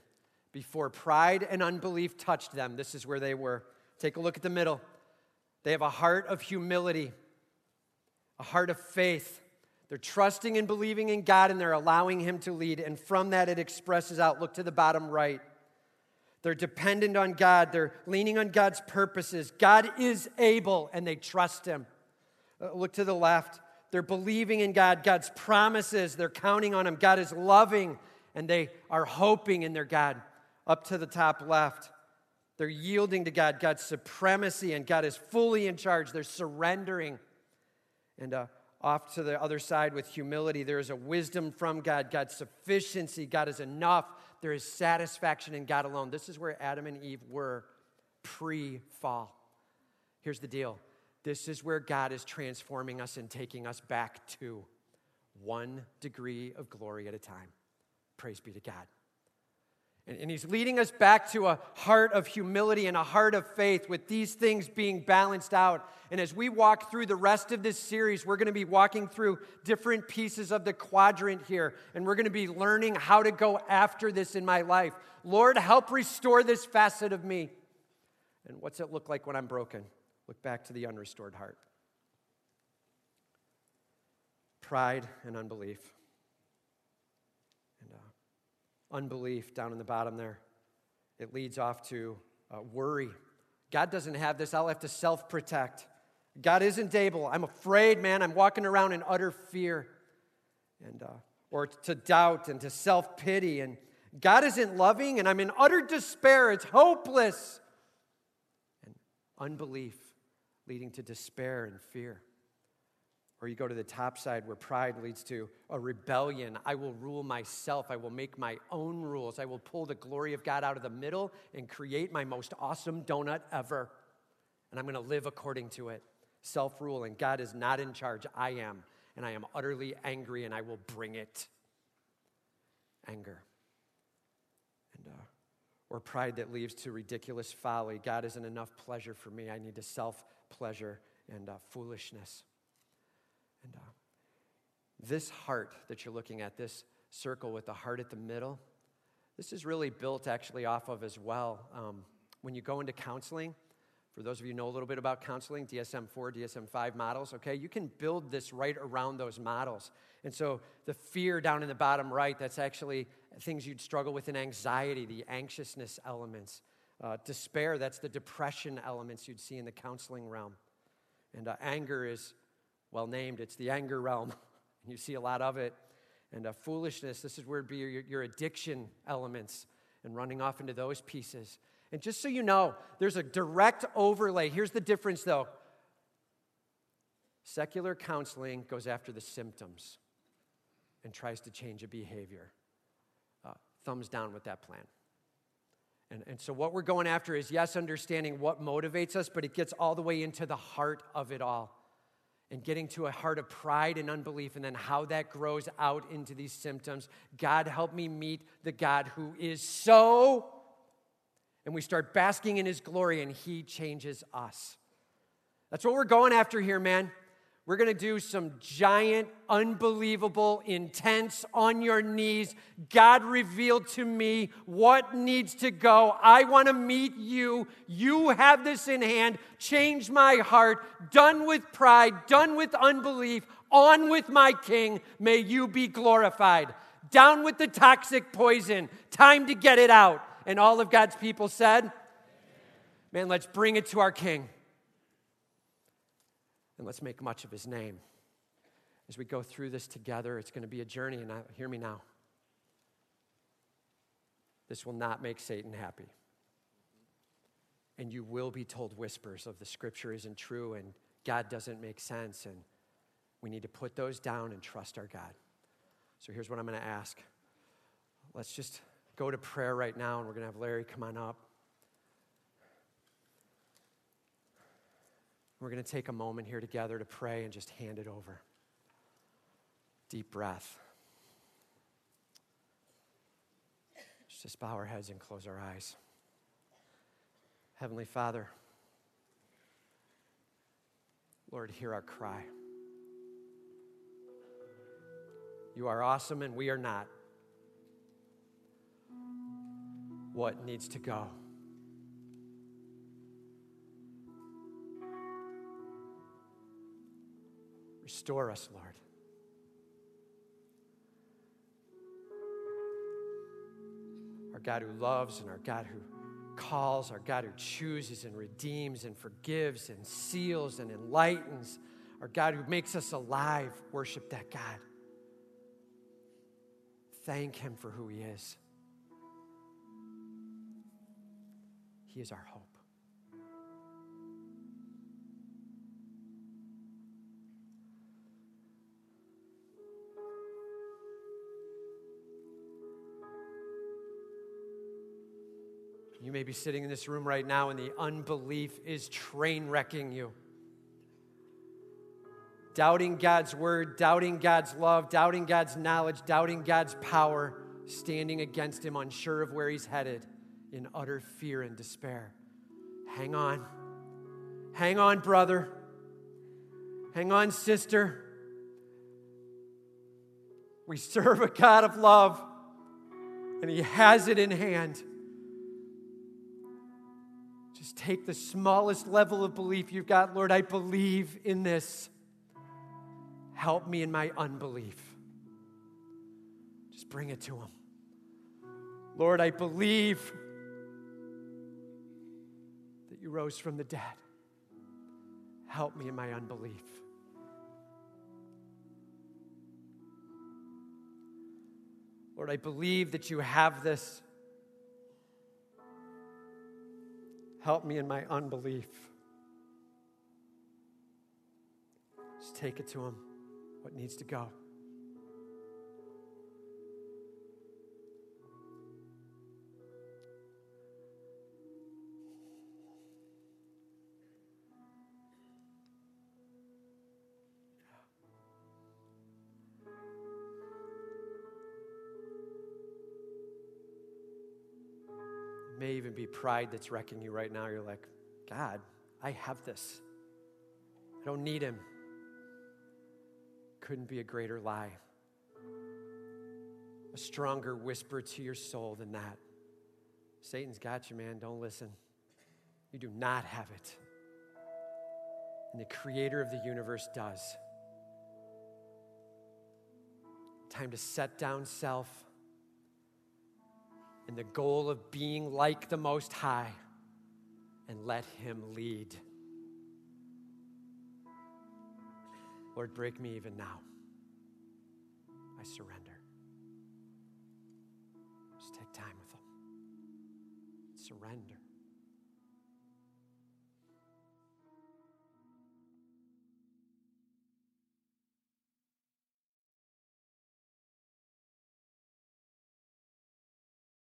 [0.54, 3.64] Before pride and unbelief touched them, this is where they were.
[4.00, 4.80] Take a look at the middle.
[5.64, 7.12] They have a heart of humility,
[8.40, 9.42] a heart of faith.
[9.90, 12.80] They're trusting and believing in God and they're allowing Him to lead.
[12.80, 14.40] And from that, it expresses out.
[14.40, 15.42] Look to the bottom right.
[16.44, 17.72] They're dependent on God.
[17.72, 19.52] They're leaning on God's purposes.
[19.58, 21.88] God is able, and they trust Him.
[22.62, 23.60] Uh, look to the left.
[23.92, 26.16] They're believing in God, God's promises.
[26.16, 26.98] They're counting on Him.
[27.00, 27.98] God is loving,
[28.36, 30.22] and they are hoping in their God.
[30.66, 31.90] Up to the top left.
[32.58, 36.12] They're yielding to God, God's supremacy, and God is fully in charge.
[36.12, 37.20] They're surrendering.
[38.20, 38.46] And uh,
[38.80, 43.26] off to the other side with humility, there is a wisdom from God, God's sufficiency.
[43.26, 44.06] God is enough.
[44.42, 46.12] There is satisfaction in God alone.
[46.12, 47.66] This is where Adam and Eve were
[48.22, 49.36] pre fall.
[50.22, 50.80] Here's the deal
[51.24, 54.64] this is where God is transforming us and taking us back to
[55.42, 57.50] one degree of glory at a time.
[58.18, 58.86] Praise be to God.
[60.06, 63.88] And, he's leading us back to a heart of humility and a heart of faith
[63.88, 65.90] with these things being balanced out.
[66.12, 69.08] And as we walk through the rest of this series, we're going to be walking
[69.08, 71.74] through different pieces of the quadrant here.
[71.96, 74.94] And we're going to be learning how to go after this in my life.
[75.24, 77.50] Lord, help restore this facet of me.
[78.46, 79.86] And what's it look like when I'm broken?
[80.28, 81.58] Look back to the unrestored heart
[84.64, 85.94] pride and unbelief
[88.94, 90.40] unbelief down in the bottom there.
[91.20, 92.18] It leads off to
[92.52, 93.10] uh, worry.
[93.72, 94.54] God doesn't have this.
[94.54, 95.88] I'll have to self protect.
[96.42, 97.28] God isn't able.
[97.28, 98.22] I'm afraid, man.
[98.22, 99.88] I'm walking around in utter fear.
[100.86, 101.08] And, uh,
[101.52, 103.62] or to doubt and to self pity.
[103.62, 103.78] And
[104.20, 106.52] God isn't loving, and I'm in utter despair.
[106.52, 107.60] It's hopeless.
[108.86, 108.96] And
[109.40, 109.96] unbelief
[110.68, 112.22] leading to despair and fear.
[113.44, 116.58] Or you go to the top side where pride leads to a rebellion.
[116.66, 117.88] I will rule myself.
[117.90, 119.38] I will make my own rules.
[119.38, 122.54] I will pull the glory of God out of the middle and create my most
[122.58, 123.90] awesome donut ever.
[124.72, 126.04] And I'm going to live according to it.
[126.42, 127.04] Self rule.
[127.04, 128.26] And God is not in charge.
[128.34, 128.86] I am.
[129.18, 131.50] And I am utterly angry and I will bring it.
[133.10, 133.44] Anger.
[134.98, 135.22] And, uh,
[135.90, 138.00] or pride that leads to ridiculous folly.
[138.02, 139.50] God isn't enough pleasure for me.
[139.50, 142.44] I need to self pleasure and uh, foolishness.
[145.08, 148.60] This heart that you're looking at, this circle with the heart at the middle,
[149.38, 151.60] this is really built actually off of as well.
[151.76, 152.04] Um,
[152.42, 153.56] when you go into counseling,
[154.16, 157.34] for those of you know a little bit about counseling, DSM 4, DSM 5 models,
[157.34, 159.90] okay, you can build this right around those models.
[160.24, 163.08] And so the fear down in the bottom right, that's actually
[163.42, 166.62] things you'd struggle with in anxiety, the anxiousness elements.
[167.04, 170.54] Uh, despair, that's the depression elements you'd see in the counseling realm.
[171.36, 172.36] And uh, anger is
[172.92, 173.40] well named.
[173.40, 174.34] It's the anger realm.
[174.88, 175.74] you see a lot of it.
[176.32, 179.68] And uh, foolishness, this is where it'd be your, your addiction elements
[180.04, 181.60] and running off into those pieces.
[181.92, 184.50] And just so you know, there's a direct overlay.
[184.50, 185.48] Here's the difference though
[187.46, 190.00] secular counseling goes after the symptoms
[191.04, 192.52] and tries to change a behavior.
[193.46, 193.52] Uh,
[193.86, 194.80] thumbs down with that plan.
[196.10, 199.54] And, and so, what we're going after is yes, understanding what motivates us, but it
[199.54, 201.83] gets all the way into the heart of it all
[202.52, 206.10] and getting to a heart of pride and unbelief, and then how that grows out
[206.12, 207.10] into these symptoms.
[207.38, 210.46] God, help me meet the God who is so.
[211.66, 214.78] And we start basking in his glory, and he changes us.
[215.72, 217.12] That's what we're going after here, man.
[217.66, 222.56] We're going to do some giant, unbelievable, intense, on your knees.
[222.90, 226.14] God revealed to me what needs to go.
[226.22, 227.68] I want to meet you.
[227.88, 229.38] You have this in hand.
[229.60, 230.84] Change my heart.
[231.12, 235.00] Done with pride, done with unbelief, on with my King.
[235.18, 236.74] May you be glorified.
[237.12, 238.90] Down with the toxic poison.
[239.10, 240.22] Time to get it out.
[240.46, 241.94] And all of God's people said,
[243.14, 244.50] Man, let's bring it to our King
[246.84, 247.98] and let's make much of his name.
[249.08, 251.70] As we go through this together, it's going to be a journey, and I, hear
[251.70, 252.02] me now.
[254.68, 256.10] This will not make Satan happy.
[257.98, 260.92] And you will be told whispers of the scripture isn't true and
[261.26, 262.58] God doesn't make sense, and
[263.42, 265.32] we need to put those down and trust our God.
[266.20, 267.18] So here's what I'm going to ask.
[268.34, 268.82] Let's just
[269.16, 271.38] go to prayer right now, and we're going to have Larry come on up.
[275.64, 278.42] We're going to take a moment here together to pray and just hand it over.
[280.10, 280.78] Deep breath.
[284.42, 285.96] Just bow our heads and close our eyes.
[287.76, 288.50] Heavenly Father,
[291.50, 292.44] Lord, hear our cry.
[295.78, 297.08] You are awesome and we are not.
[300.34, 301.30] What needs to go?
[308.04, 308.86] Restore us, Lord.
[314.54, 316.00] Our God who loves and our God who
[316.56, 321.80] calls, our God who chooses and redeems and forgives and seals and enlightens,
[322.22, 323.72] our God who makes us alive.
[323.92, 324.80] Worship that God.
[327.26, 328.58] Thank Him for who He is.
[332.08, 332.73] He is our hope.
[346.24, 350.14] You may be sitting in this room right now and the unbelief is train wrecking
[350.14, 350.32] you.
[352.76, 358.96] Doubting God's word, doubting God's love, doubting God's knowledge, doubting God's power, standing against Him,
[358.96, 360.26] unsure of where He's headed,
[360.72, 362.34] in utter fear and despair.
[363.16, 363.64] Hang on.
[364.72, 365.70] Hang on, brother.
[367.14, 368.24] Hang on, sister.
[370.88, 372.42] We serve a God of love,
[373.62, 375.04] and He has it in hand.
[377.84, 380.34] Just take the smallest level of belief you've got.
[380.34, 382.10] Lord, I believe in this.
[383.56, 384.96] Help me in my unbelief.
[386.94, 387.68] Just bring it to Him.
[389.18, 390.32] Lord, I believe
[393.10, 394.00] that you rose from the dead.
[395.68, 396.86] Help me in my unbelief.
[402.38, 404.22] Lord, I believe that you have this.
[407.64, 408.90] Help me in my unbelief.
[412.40, 413.16] Just take it to Him,
[413.82, 414.50] what needs to go.
[436.44, 437.68] Pride that's wrecking you right now.
[437.68, 438.06] You're like,
[438.50, 438.82] God,
[439.24, 440.02] I have this.
[441.22, 441.80] I don't need him.
[443.80, 444.90] Couldn't be a greater lie.
[447.14, 449.38] A stronger whisper to your soul than that.
[450.42, 451.40] Satan's got you, man.
[451.40, 451.88] Don't listen.
[452.92, 453.96] You do not have it.
[455.72, 457.40] And the creator of the universe does.
[460.70, 462.10] Time to set down self
[464.28, 466.72] and the goal of being like the Most High
[467.88, 469.16] and let Him lead.
[472.76, 473.82] Lord, break me even now.
[475.60, 476.20] I surrender.
[478.60, 479.40] Just take time with Him.
[480.96, 481.63] Surrender.